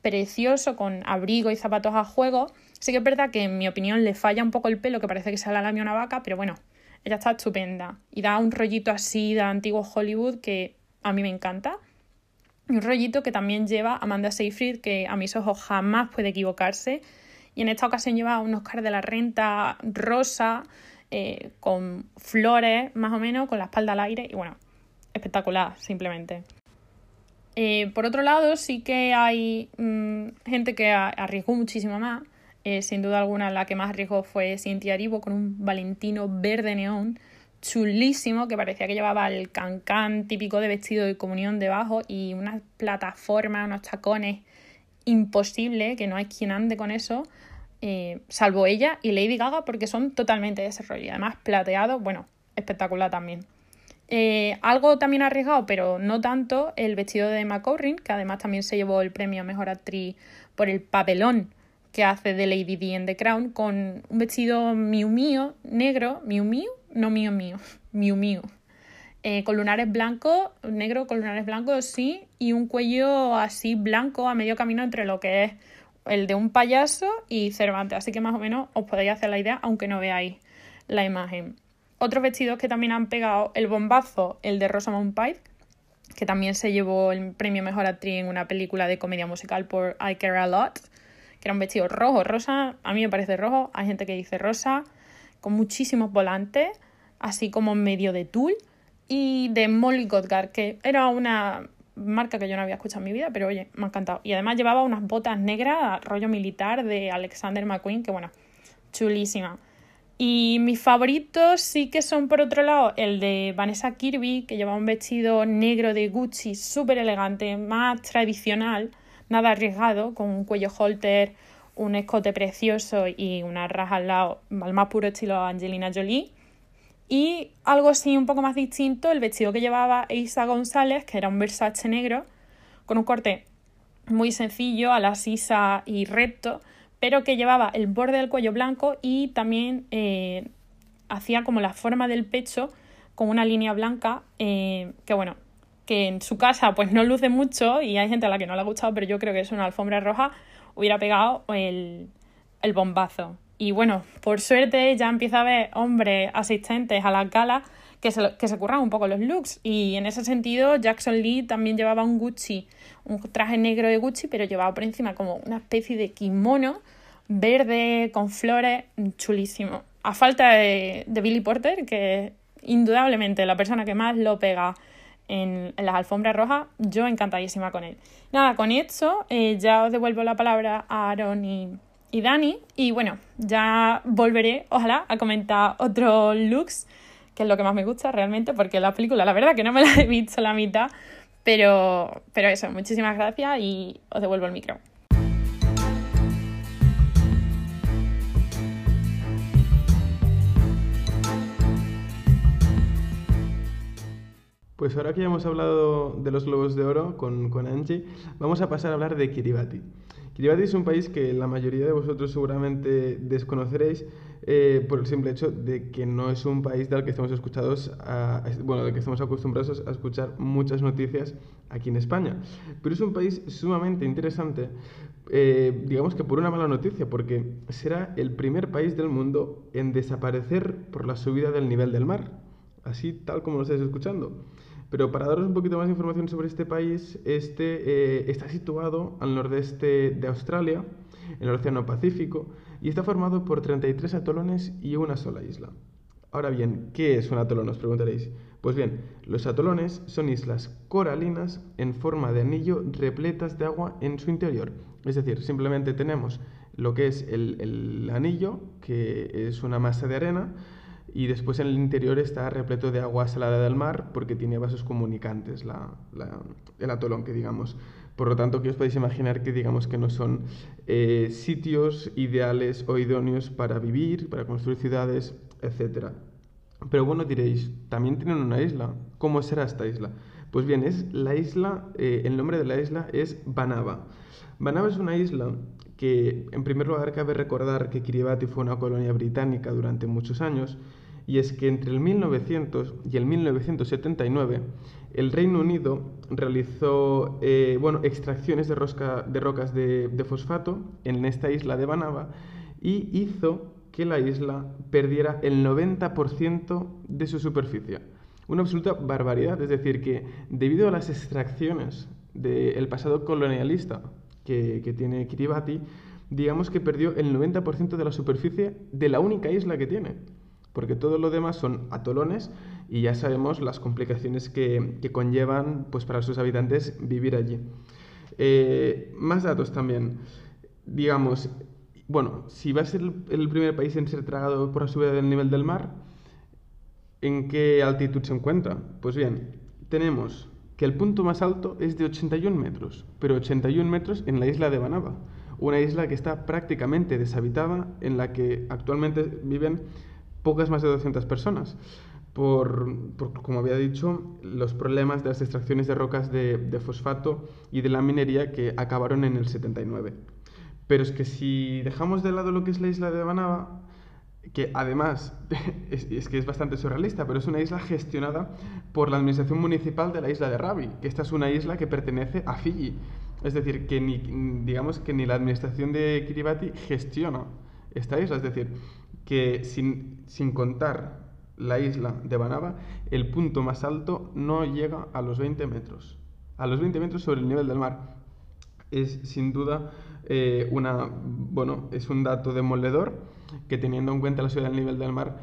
precioso 0.08 0.78
con 0.78 1.04
abrigo 1.06 1.52
y 1.52 1.58
zapatos 1.58 1.94
a 1.94 2.06
juego. 2.06 2.48
Sí 2.80 2.94
que 2.94 3.00
es 3.00 3.04
verdad 3.04 3.30
que 3.30 3.44
en 3.44 3.58
mi 3.58 3.68
opinión 3.68 4.06
le 4.06 4.14
falla 4.14 4.42
un 4.42 4.52
poco 4.52 4.70
el 4.70 4.80
pelo, 4.80 5.02
que 5.02 5.08
parece 5.08 5.32
que 5.32 5.38
se 5.38 5.52
la 5.52 5.62
lame 5.62 5.82
una 5.82 5.92
vaca, 5.92 6.24
pero 6.24 6.38
bueno, 6.38 6.56
ella 7.04 7.18
está 7.18 7.32
estupenda. 7.32 8.00
Y 8.10 8.22
da 8.22 8.38
un 8.38 8.52
rollito 8.52 8.92
así 8.92 9.34
de 9.34 9.42
antiguo 9.42 9.82
Hollywood 9.82 10.40
que 10.40 10.78
a 11.04 11.12
mí 11.12 11.24
me 11.24 11.30
encanta. 11.30 11.76
Y 12.70 12.74
un 12.74 12.82
rollito 12.82 13.22
que 13.22 13.34
también 13.34 13.68
lleva 13.68 13.98
Amanda 13.98 14.32
Seyfried, 14.32 14.80
que 14.80 15.08
a 15.10 15.18
mis 15.18 15.36
ojos 15.36 15.62
jamás 15.62 16.10
puede 16.16 16.30
equivocarse. 16.30 17.02
Y 17.54 17.64
en 17.64 17.68
esta 17.68 17.86
ocasión 17.86 18.16
lleva 18.16 18.40
un 18.40 18.56
Oscar 18.56 18.82
de 18.82 18.92
la 18.92 19.02
Renta 19.02 19.78
rosa, 19.84 20.64
eh, 21.12 21.52
con 21.60 22.06
flores 22.16 22.96
más 22.96 23.12
o 23.12 23.20
menos, 23.20 23.50
con 23.50 23.58
la 23.58 23.66
espalda 23.66 23.92
al 23.92 24.00
aire 24.00 24.26
y 24.30 24.36
bueno, 24.36 24.56
espectacular 25.14 25.78
simplemente. 25.78 26.44
Eh, 27.60 27.90
por 27.96 28.06
otro 28.06 28.22
lado, 28.22 28.56
sí 28.56 28.82
que 28.82 29.16
hay 29.16 29.70
mm, 29.80 30.28
gente 30.46 30.76
que 30.76 30.92
arriesgó 30.92 31.56
muchísimo 31.56 32.00
más. 32.00 32.22
Eh, 32.64 32.84
sin 32.84 33.02
duda 33.02 33.18
alguna, 33.20 33.50
la 33.50 33.66
que 33.66 33.76
más 33.76 33.90
arriesgó 33.90 34.22
fue 34.22 34.60
Cintia 34.60 34.94
Aribo 34.94 35.22
con 35.22 35.34
un 35.34 35.66
Valentino 35.66 36.28
verde 36.30 36.76
neón 36.76 37.20
chulísimo 37.62 38.48
que 38.48 38.56
parecía 38.56 38.86
que 38.86 38.94
llevaba 38.94 39.28
el 39.28 39.50
cancán 39.50 40.28
típico 40.28 40.60
de 40.60 40.68
vestido 40.68 41.04
de 41.08 41.18
comunión 41.18 41.58
debajo 41.58 42.04
y 42.08 42.36
unas 42.36 42.62
plataformas, 42.78 43.66
unos 43.66 43.82
tacones 43.82 44.42
imposible 45.06 45.96
que 45.96 46.06
no 46.06 46.16
hay 46.16 46.26
quien 46.26 46.52
ande 46.52 46.78
con 46.78 46.92
eso, 46.92 47.24
eh, 47.82 48.20
salvo 48.28 48.68
ella 48.68 49.00
y 49.02 49.14
Lady 49.14 49.36
Gaga, 49.38 49.66
porque 49.66 49.88
son 49.88 50.12
totalmente 50.12 50.62
de 50.62 50.68
ese 50.68 50.84
rollo. 50.84 51.06
Y 51.06 51.10
además, 51.10 51.38
plateado, 51.42 52.00
bueno, 52.00 52.28
espectacular 52.56 53.10
también. 53.10 53.48
Eh, 54.10 54.58
algo 54.62 54.98
también 54.98 55.22
arriesgado, 55.22 55.66
pero 55.66 56.00
no 56.00 56.22
tanto, 56.22 56.74
el 56.78 56.96
vestido 56.96 57.30
de 57.30 57.42
Emma 57.42 57.62
que 57.62 58.14
además 58.14 58.40
también 58.40 58.64
se 58.64 58.78
llevó 58.78 59.02
el 59.02 59.12
premio 59.12 59.42
a 59.42 59.44
Mejor 59.44 59.70
Actriz 59.70 60.16
por 60.56 60.70
el 60.70 60.82
papelón 60.82 61.54
que 61.92 62.04
hace 62.04 62.34
de 62.34 62.48
Lady 62.48 62.76
Di 62.76 62.94
en 62.94 63.06
The 63.06 63.16
Crown, 63.16 63.50
con 63.50 64.04
un 64.08 64.18
vestido 64.18 64.76
Miu 64.76 65.10
Miu, 65.10 65.54
negro, 65.64 66.22
Miu 66.26 66.44
Miu, 66.44 66.70
no 66.94 67.10
mío 67.10 67.32
mío, 67.32 67.58
Miu 67.92 68.16
Miu, 68.16 68.42
eh, 69.24 69.44
con 69.44 69.58
lunares 69.58 69.92
blancos, 69.92 70.52
negro 70.64 71.08
con 71.08 71.18
lunares 71.18 71.46
blancos, 71.46 71.86
sí, 71.86 72.28
y 72.40 72.54
un 72.54 72.68
cuello 72.68 73.36
así 73.36 73.76
blanco 73.76 74.30
a 74.30 74.36
medio 74.36 74.56
camino 74.56 74.84
entre 74.84 75.06
lo 75.06 75.20
que 75.20 75.44
es 75.44 75.54
el 76.06 76.28
de 76.28 76.36
un 76.36 76.50
payaso 76.50 77.08
y 77.28 77.52
Cervantes. 77.52 77.98
Así 77.98 78.12
que 78.12 78.22
más 78.22 78.36
o 78.36 78.40
menos 78.40 78.70
os 78.74 78.86
podéis 78.86 79.12
hacer 79.12 79.30
la 79.30 79.40
idea, 79.40 79.60
aunque 79.62 79.88
no 79.88 80.00
veáis 80.00 80.38
la 80.88 81.04
imagen. 81.04 81.56
Otros 82.00 82.22
vestidos 82.22 82.58
que 82.60 82.68
también 82.68 82.92
han 82.92 83.08
pegado 83.08 83.51
el 83.56 83.68
bombazo, 83.68 84.39
el 84.44 84.60
de 84.60 84.68
Rosamund 84.68 85.16
Pike, 85.16 85.42
que 86.16 86.25
también 86.25 86.56
se 86.56 86.72
llevó 86.72 87.12
el 87.12 87.32
premio 87.32 87.63
Mejor 87.63 87.86
Actriz 87.86 88.20
en 88.20 88.27
una 88.27 88.48
película 88.48 88.88
de 88.88 88.98
comedia 88.98 89.27
musical 89.27 89.66
por 89.66 89.98
I 90.00 90.16
Care 90.16 90.38
A 90.38 90.48
Lot, 90.48 90.80
que 91.39 91.48
era 91.48 91.54
un 91.54 91.60
vestido 91.60 91.88
rojo, 91.88 92.24
rosa, 92.24 92.75
a 92.84 92.94
mí 92.94 93.01
me 93.01 93.10
parece 93.10 93.38
rojo, 93.38 93.72
hay 93.74 93.88
gente 93.88 94.06
que 94.06 94.13
dice 94.13 94.38
rosa, 94.38 94.84
con 95.42 95.54
muchísimos 95.54 96.12
volantes, 96.12 96.70
así 97.20 97.50
como 97.50 97.75
medio 97.75 98.13
de 98.13 98.25
tul, 98.25 98.54
y 99.08 99.50
de 99.50 99.68
Molly 99.68 100.06
Godgar, 100.06 100.51
que 100.51 100.80
era 100.84 101.08
una 101.08 101.70
marca 101.96 102.38
que 102.38 102.48
yo 102.48 102.56
no 102.56 102.62
había 102.62 102.75
escuchado 102.75 103.00
en 103.00 103.06
mi 103.06 103.13
vida, 103.13 103.30
pero 103.34 103.48
oye, 103.48 103.70
me 103.74 103.86
ha 103.86 103.88
encantado. 103.88 104.22
Y 104.24 104.34
además 104.34 104.56
llevaba 104.56 104.84
unas 104.84 105.01
botas 105.01 105.39
negras, 105.39 106.04
rollo 106.04 106.27
militar 106.27 106.84
de 106.84 107.12
Alexander 107.12 107.66
McQueen, 107.66 108.04
que 108.04 108.12
bueno, 108.12 108.30
chulísima. 108.92 109.58
Y 110.20 110.58
mis 110.62 110.82
favoritos 110.82 111.62
sí 111.62 111.90
que 111.92 112.02
son, 112.02 112.28
por 112.28 112.42
otro 112.42 112.64
lado, 112.64 112.94
el 112.98 113.20
de 113.20 113.54
Vanessa 113.56 113.96
Kirby, 113.96 114.46
que 114.48 114.58
lleva 114.58 114.76
un 114.76 114.86
vestido 114.86 115.46
negro 115.46 115.94
de 115.94 116.10
Gucci 116.10 116.56
súper 116.56 116.98
elegante, 116.98 117.56
más 117.56 118.02
tradicional, 118.02 118.90
nada 119.30 119.52
arriesgado, 119.52 120.16
con 120.16 120.30
un 120.30 120.44
cuello 120.44 120.70
holter, 120.76 121.34
un 121.76 121.94
escote 121.94 122.34
precioso 122.34 123.06
y 123.08 123.44
una 123.44 123.68
raja 123.68 123.98
al 123.98 124.08
lado, 124.08 124.42
al 124.62 124.74
más 124.74 124.88
puro 124.88 125.08
estilo 125.08 125.40
Angelina 125.40 125.92
Jolie. 125.94 126.32
Y 127.08 127.52
algo 127.64 127.90
así 127.90 128.18
un 128.18 128.26
poco 128.26 128.42
más 128.42 128.56
distinto, 128.56 129.12
el 129.12 129.20
vestido 129.20 129.54
que 129.54 129.62
llevaba 129.62 130.08
Isa 130.10 130.46
González, 130.46 131.06
que 131.06 131.20
era 131.20 131.28
un 131.28 131.38
Versace 131.38 131.88
negro, 131.88 132.26
con 132.88 132.98
un 132.98 133.04
corte 133.04 133.46
muy 134.08 134.32
sencillo, 134.32 134.92
a 134.92 135.00
la 135.00 135.14
sisa 135.14 135.84
y 135.86 136.06
recto, 136.06 136.62
pero 137.00 137.24
que 137.24 137.38
llevaba 137.38 137.70
el 137.74 137.88
borde 137.88 138.18
del 138.18 138.30
cuello 138.30 138.51
blanco 138.51 138.98
y 139.01 139.30
también 139.30 139.86
eh, 139.92 140.48
hacía 141.10 141.44
como 141.44 141.62
la 141.62 141.74
forma 141.74 142.08
del 142.08 142.25
pecho 142.25 142.72
con 143.16 143.30
una 143.30 143.46
línea 143.46 143.74
blanca, 143.74 144.24
eh, 144.39 144.94
que 145.06 145.13
bueno, 145.13 145.36
que 145.86 146.08
en 146.08 146.22
su 146.22 146.38
casa 146.38 146.75
pues 146.75 146.92
no 146.92 147.04
luce 147.04 147.30
mucho 147.30 147.82
y 147.82 147.98
hay 147.98 148.10
gente 148.10 148.25
a 148.25 148.30
la 148.30 148.38
que 148.38 148.46
no 148.46 148.56
le 148.56 148.62
ha 148.62 148.63
gustado, 148.63 148.94
pero 148.94 149.08
yo 149.08 149.20
creo 149.20 149.34
que 149.34 149.39
es 149.39 149.51
una 149.51 149.66
alfombra 149.66 150.00
roja, 150.00 150.32
hubiera 150.76 151.00
pegado 151.00 151.43
el, 151.48 152.10
el 152.62 152.74
bombazo. 152.74 153.38
Y 153.58 153.72
bueno, 153.72 154.04
por 154.22 154.39
suerte 154.39 154.96
ya 154.98 155.10
empieza 155.10 155.39
a 155.39 155.41
haber 155.41 155.70
hombres 155.74 156.30
asistentes 156.34 157.04
a 157.04 157.12
la 157.12 157.26
gala 157.26 157.63
que 158.02 158.12
se, 158.12 158.36
que 158.38 158.48
se 158.48 158.58
curran 158.58 158.82
un 158.82 158.89
poco 158.89 159.08
los 159.08 159.20
looks. 159.20 159.60
Y 159.63 159.96
en 159.96 160.06
ese 160.06 160.24
sentido, 160.24 160.76
Jackson 160.76 161.22
Lee 161.22 161.43
también 161.43 161.78
llevaba 161.78 162.04
un 162.04 162.20
Gucci, 162.20 162.67
un 163.06 163.20
traje 163.32 163.58
negro 163.58 163.88
de 163.88 163.98
Gucci, 163.98 164.28
pero 164.28 164.46
llevaba 164.46 164.74
por 164.74 164.84
encima 164.84 165.15
como 165.15 165.36
una 165.46 165.58
especie 165.58 165.98
de 165.98 166.12
kimono 166.12 166.82
verde 167.28 168.12
con 168.13 168.30
flores, 168.30 168.86
chulísimo. 169.17 169.84
A 170.04 170.13
falta 170.13 170.52
de, 170.52 171.06
Billy 171.08 171.41
Porter, 171.41 171.86
que 171.86 172.34
indudablemente 172.62 173.46
la 173.46 173.58
persona 173.58 173.86
que 173.86 173.96
más 173.96 174.15
lo 174.15 174.39
pega 174.39 174.76
en, 175.28 175.74
las 175.78 175.96
alfombras 175.96 176.36
rojas, 176.36 176.67
yo 176.78 177.08
encantadísima 177.08 177.72
con 177.72 177.84
él. 177.84 177.98
Nada, 178.32 178.56
con 178.56 178.72
esto 178.72 179.26
eh, 179.30 179.58
ya 179.60 179.84
os 179.84 179.91
devuelvo 179.91 180.24
la 180.24 180.36
palabra 180.36 180.86
a 180.88 181.10
Aaron 181.10 181.43
y, 181.43 181.78
y 182.12 182.22
Dani. 182.22 182.60
Y 182.76 182.91
bueno, 182.91 183.17
ya 183.38 184.02
volveré, 184.06 184.65
ojalá, 184.70 185.06
a 185.08 185.17
comentar 185.17 185.76
otros 185.80 186.36
looks, 186.36 186.88
que 187.36 187.43
es 187.43 187.50
lo 187.50 187.58
que 187.58 187.63
más 187.63 187.74
me 187.74 187.86
gusta 187.86 188.12
realmente, 188.12 188.54
porque 188.54 188.80
la 188.80 188.93
película, 188.93 189.26
la 189.26 189.34
verdad 189.34 189.56
que 189.56 189.63
no 189.63 189.72
me 189.74 189.82
la 189.82 189.93
he 190.02 190.08
visto 190.08 190.41
la 190.41 190.54
mitad, 190.54 190.89
pero, 191.43 192.22
pero 192.34 192.50
eso, 192.50 192.70
muchísimas 192.72 193.15
gracias 193.15 193.60
y 193.60 194.00
os 194.10 194.22
devuelvo 194.22 194.46
el 194.46 194.52
micro. 194.52 194.78
Pues 204.76 204.96
ahora 204.96 205.12
que 205.12 205.22
ya 205.22 205.26
hemos 205.26 205.43
hablado 205.48 206.12
de 206.22 206.30
los 206.30 206.46
globos 206.46 206.76
de 206.76 206.84
oro 206.84 207.17
con, 207.17 207.50
con 207.50 207.65
Angie, 207.65 208.06
vamos 208.38 208.62
a 208.62 208.70
pasar 208.70 208.91
a 208.91 208.93
hablar 208.93 209.15
de 209.15 209.32
Kiribati. 209.32 209.82
Kiribati 210.38 210.62
es 210.62 210.76
un 210.76 210.84
país 210.84 211.10
que 211.10 211.34
la 211.34 211.47
mayoría 211.47 211.88
de 211.88 211.91
vosotros 211.91 212.32
seguramente 212.32 213.17
desconoceréis 213.19 214.06
eh, 214.43 214.86
por 214.88 215.00
el 215.00 215.08
simple 215.08 215.32
hecho 215.32 215.50
de 215.50 215.89
que 215.89 216.06
no 216.06 216.30
es 216.30 216.45
un 216.45 216.62
país 216.62 216.91
del 216.91 217.04
que 217.04 217.10
estamos 217.10 217.32
escuchados 217.32 217.91
bueno, 218.63 218.84
del 218.84 218.93
que 218.93 219.00
estamos 219.00 219.19
acostumbrados 219.19 219.82
a 219.88 219.89
escuchar 219.89 220.36
muchas 220.38 220.84
noticias 220.84 221.34
aquí 221.69 221.89
en 221.89 221.95
España. 221.95 222.39
Pero 222.84 222.93
es 222.93 223.02
un 223.02 223.13
país 223.13 223.41
sumamente 223.47 224.06
interesante, 224.06 224.69
eh, 225.32 225.84
digamos 225.88 226.13
que 226.13 226.23
por 226.23 226.38
una 226.38 226.52
mala 226.52 226.67
noticia, 226.67 227.10
porque 227.10 227.43
será 227.69 228.13
el 228.15 228.32
primer 228.32 228.69
país 228.69 228.95
del 228.95 229.10
mundo 229.10 229.67
en 229.73 229.91
desaparecer 229.91 230.76
por 230.91 231.08
la 231.08 231.15
subida 231.15 231.50
del 231.50 231.67
nivel 231.67 231.91
del 231.91 232.06
mar, 232.06 232.43
así 232.84 233.12
tal 233.12 233.41
como 233.41 233.58
lo 233.58 233.63
estáis 233.63 233.82
escuchando. 233.82 234.45
Pero 234.89 235.12
para 235.12 235.28
daros 235.28 235.45
un 235.45 235.54
poquito 235.54 235.78
más 235.78 235.89
información 235.89 236.30
sobre 236.30 236.47
este 236.47 236.65
país, 236.65 237.19
este 237.26 238.19
eh, 238.19 238.32
está 238.32 238.47
situado 238.47 239.17
al 239.19 239.36
nordeste 239.36 240.12
de 240.12 240.28
Australia, 240.28 240.86
en 241.39 241.50
el 241.50 241.56
Océano 241.56 241.86
Pacífico, 241.86 242.47
y 242.82 242.89
está 242.89 243.04
formado 243.04 243.43
por 243.43 243.62
33 243.62 244.13
atolones 244.13 244.71
y 244.82 244.95
una 244.95 245.17
sola 245.17 245.43
isla. 245.43 245.71
Ahora 246.32 246.50
bien, 246.50 246.91
¿qué 246.93 247.17
es 247.17 247.32
un 247.32 247.38
atolón? 247.38 247.67
Os 247.69 247.78
preguntaréis. 247.78 248.30
Pues 248.62 248.76
bien, 248.76 249.02
los 249.26 249.45
atolones 249.45 250.02
son 250.06 250.30
islas 250.30 250.76
coralinas 250.88 251.62
en 251.78 251.93
forma 251.93 252.32
de 252.32 252.41
anillo 252.41 252.84
repletas 252.91 253.58
de 253.58 253.65
agua 253.65 253.97
en 254.02 254.19
su 254.19 254.30
interior. 254.30 254.71
Es 255.06 255.15
decir, 255.15 255.41
simplemente 255.43 255.93
tenemos 255.93 256.39
lo 256.76 256.93
que 256.93 257.08
es 257.08 257.23
el, 257.23 257.58
el 257.60 258.10
anillo, 258.10 258.60
que 258.82 259.47
es 259.47 259.63
una 259.63 259.80
masa 259.80 260.08
de 260.08 260.15
arena, 260.15 260.54
y 261.13 261.28
después 261.28 261.60
en 261.60 261.67
el 261.67 261.76
interior 261.76 262.20
está 262.20 262.50
repleto 262.50 262.91
de 262.91 263.00
agua 263.00 263.28
salada 263.28 263.62
del 263.63 263.76
mar 263.76 264.12
porque 264.13 264.36
tiene 264.36 264.58
vasos 264.58 264.84
comunicantes 264.84 265.65
la, 265.65 265.96
el 266.80 266.89
atolón 266.89 267.24
que 267.24 267.34
digamos. 267.34 267.78
Por 268.15 268.30
lo 268.30 268.36
tanto, 268.36 268.63
que 268.63 268.70
os 268.70 268.76
podéis 268.76 268.96
imaginar 268.96 269.43
que 269.43 269.52
digamos 269.52 269.88
que 269.88 270.00
no 270.00 270.10
son 270.10 270.46
eh, 270.88 271.30
sitios 271.32 272.12
ideales 272.15 272.84
o 272.88 272.98
idóneos 272.98 273.52
para 273.52 273.78
vivir, 273.78 274.28
para 274.30 274.46
construir 274.46 274.80
ciudades, 274.80 275.36
etc. 275.62 276.13
Pero 276.89 277.06
bueno, 277.06 277.26
diréis, 277.26 277.72
también 277.89 278.17
tienen 278.17 278.38
una 278.38 278.60
isla. 278.60 278.96
¿Cómo 279.20 279.43
será 279.43 279.63
esta 279.63 279.86
isla? 279.86 280.10
Pues 280.50 280.65
bien, 280.65 280.84
es 280.84 281.13
la 281.13 281.36
isla, 281.36 281.86
eh, 281.96 282.24
el 282.26 282.38
nombre 282.38 282.58
de 282.58 282.65
la 282.65 282.82
isla 282.82 283.08
es 283.13 283.39
Banaba. 283.46 284.08
Banaba 284.58 284.88
es 284.88 284.98
una 284.98 285.15
isla 285.15 285.52
que, 285.98 286.46
en 286.52 286.64
primer 286.64 286.88
lugar, 286.88 287.12
cabe 287.12 287.34
recordar 287.34 287.90
que 287.90 288.02
Kiribati 288.02 288.46
fue 288.46 288.64
una 288.64 288.78
colonia 288.78 289.12
británica 289.12 289.72
durante 289.72 290.08
muchos 290.08 290.42
años, 290.42 290.78
y 291.26 291.40
es 291.40 291.52
que 291.52 291.68
entre 291.68 291.92
el 291.92 292.00
1900 292.00 292.96
y 293.12 293.18
el 293.18 293.26
1979 293.26 294.62
el 295.14 295.32
Reino 295.32 295.60
Unido 295.60 296.02
realizó 296.30 297.38
eh, 297.42 297.78
bueno, 297.82 298.00
extracciones 298.04 298.68
de, 298.68 298.76
rosca, 298.76 299.24
de 299.24 299.40
rocas 299.40 299.74
de, 299.74 300.26
fosfato 300.28 300.80
en 301.04 301.26
esta 301.26 301.52
isla 301.52 301.76
de 301.76 301.86
Banaba 301.86 302.30
y 302.82 303.10
hizo 303.12 303.74
que 303.92 304.06
la 304.06 304.20
isla 304.20 304.66
perdiera 304.90 305.40
el 305.42 305.66
90% 305.66 306.88
de 307.08 307.28
su 307.28 307.40
superficie. 307.40 308.00
Una 308.48 308.62
absoluta 308.62 308.94
barbaridad, 308.94 309.62
es 309.62 309.70
decir, 309.70 310.02
que 310.02 310.24
debido 310.50 310.88
a 310.88 310.92
las 310.92 311.10
extracciones 311.10 312.08
del 312.34 312.88
pasado 312.88 313.26
colonialista 313.26 314.04
que, 314.48 314.94
tiene 314.98 315.28
Kiribati, 315.28 315.82
digamos 316.30 316.70
que 316.70 316.80
perdió 316.80 317.14
el 317.16 317.36
90% 317.36 317.98
de 317.98 318.06
la 318.06 318.12
superficie 318.14 318.78
de 318.94 319.10
la 319.10 319.20
única 319.20 319.52
isla 319.52 319.78
que 319.78 319.88
tiene. 319.88 320.16
porque 320.74 320.96
todo 320.96 321.18
lo 321.18 321.32
demás 321.32 321.56
son 321.56 321.88
atolones 321.90 322.52
y 322.88 323.02
ya 323.02 323.16
sabemos 323.16 323.60
las 323.62 323.80
complicaciones 323.80 324.48
que, 324.48 325.10
conllevan 325.12 325.88
pues, 325.92 326.06
para 326.06 326.22
sus 326.22 326.38
habitantes 326.38 326.96
vivir 327.02 327.36
allí. 327.36 327.60
Eh, 328.38 329.12
más 329.18 329.42
datos 329.42 329.72
también. 329.72 330.20
Digamos, 330.86 331.50
bueno, 332.08 332.44
si 332.48 332.74
va 332.74 332.84
a 332.84 332.86
ser 332.86 333.02
el 333.02 333.50
primer 333.50 333.76
país 333.76 333.96
en 333.96 334.08
ser 334.08 334.24
tragado 334.24 334.72
por 334.72 334.84
la 334.84 334.88
subida 334.88 335.12
del 335.14 335.28
nivel 335.28 335.50
del 335.50 335.64
mar, 335.64 335.96
¿en 337.22 337.48
qué 337.48 337.82
altitud 337.82 338.22
se 338.22 338.36
encuentra? 338.36 338.78
Pues 339.02 339.16
bien, 339.16 339.60
tenemos 339.90 340.48
que 340.78 340.86
el 340.86 340.94
punto 340.94 341.24
más 341.24 341.42
alto 341.42 341.76
es 341.80 341.98
de 341.98 342.06
81 342.06 342.56
metros, 342.56 343.06
pero 343.20 343.36
81 343.36 343.90
metros 343.90 344.24
en 344.28 344.40
la 344.40 344.48
isla 344.48 344.70
de 344.70 344.78
Banaba, 344.78 345.16
una 345.58 345.80
isla 345.80 346.08
que 346.08 346.13
está 346.13 346.46
prácticamente 346.46 347.18
deshabitada, 347.18 347.88
en 348.00 348.16
la 348.16 348.32
que 348.32 348.68
actualmente 348.70 349.24
viven 349.44 349.82
pocas 350.44 350.70
más 350.70 350.84
de 350.84 350.90
200 350.90 351.26
personas. 351.26 351.78
Por, 352.34 352.96
como 353.42 353.60
había 353.60 353.76
dicho, 353.78 354.38
los 354.44 354.76
problemas 354.76 355.24
de 355.24 355.30
las 355.30 355.42
extracciones 355.42 355.88
de 355.88 355.96
rocas 355.96 356.32
de, 356.32 356.60
de, 356.60 356.80
fosfato 356.80 357.50
y 357.72 357.82
de 357.82 357.90
la 357.90 358.04
minería 358.04 358.52
que 358.52 358.76
acabaron 358.78 359.24
en 359.24 359.38
el 359.38 359.48
79. 359.48 360.13
Pero 360.86 361.02
es 361.02 361.12
que 361.12 361.26
si 361.26 361.82
dejamos 361.82 362.22
de 362.22 362.32
lado 362.32 362.52
lo 362.52 362.63
que 362.63 362.70
es 362.70 362.80
la 362.80 362.90
isla 362.90 363.10
de 363.10 363.24
Banaba, 363.24 363.82
que 364.54 364.72
además 364.74 365.36
es, 365.92 366.30
que 366.30 366.38
es 366.38 366.46
bastante 366.46 366.78
surrealista, 366.78 367.26
pero 367.26 367.40
es 367.40 367.48
una 367.48 367.62
isla 367.62 367.80
gestionada 367.80 368.56
por 368.92 369.10
la 369.10 369.18
administración 369.18 369.60
municipal 369.60 370.14
de 370.14 370.22
la 370.22 370.30
isla 370.30 370.50
de 370.50 370.58
Rabi, 370.58 370.90
que 371.02 371.08
esta 371.08 371.22
es 371.22 371.32
una 371.32 371.50
isla 371.52 371.78
que 371.78 371.88
pertenece 371.88 372.44
a 372.46 372.56
Fiji. 372.56 372.96
Es 373.44 373.54
decir, 373.54 373.88
que 373.88 374.02
ni, 374.02 374.18
digamos 374.66 375.00
que 375.00 375.14
ni 375.14 375.26
la 375.26 375.36
administración 375.36 375.94
de 375.94 376.24
Kiribati 376.28 376.72
gestiona 376.88 377.46
esta 377.94 378.20
isla. 378.20 378.38
Es 378.38 378.42
decir, 378.42 378.74
que 379.26 379.64
sin, 379.64 380.24
sin 380.26 380.52
contar 380.54 381.28
la 381.58 381.80
isla 381.80 382.16
de 382.24 382.38
Banaba, 382.38 382.78
el 383.12 383.30
punto 383.30 383.62
más 383.64 383.84
alto 383.84 384.32
no 384.36 384.66
llega 384.66 385.08
a 385.14 385.22
los 385.22 385.38
20 385.40 385.68
metros. 385.68 386.18
A 386.58 386.66
los 386.68 386.80
20 386.80 387.00
metros 387.00 387.24
sobre 387.24 387.42
el 387.42 387.48
nivel 387.48 387.68
del 387.68 387.78
mar. 387.78 388.16
Es 388.90 389.20
sin 389.24 389.54
duda 389.54 389.92
eh, 390.24 390.68
una, 390.72 391.10
bueno, 391.12 391.90
es 391.92 392.10
un 392.10 392.24
dato 392.24 392.54
demoledor 392.54 393.37
que 393.68 393.78
teniendo 393.78 394.12
en 394.12 394.20
cuenta 394.20 394.42
la 394.42 394.50
subida 394.50 394.68
del 394.70 394.78
nivel 394.78 395.00
del 395.00 395.14
mar 395.14 395.38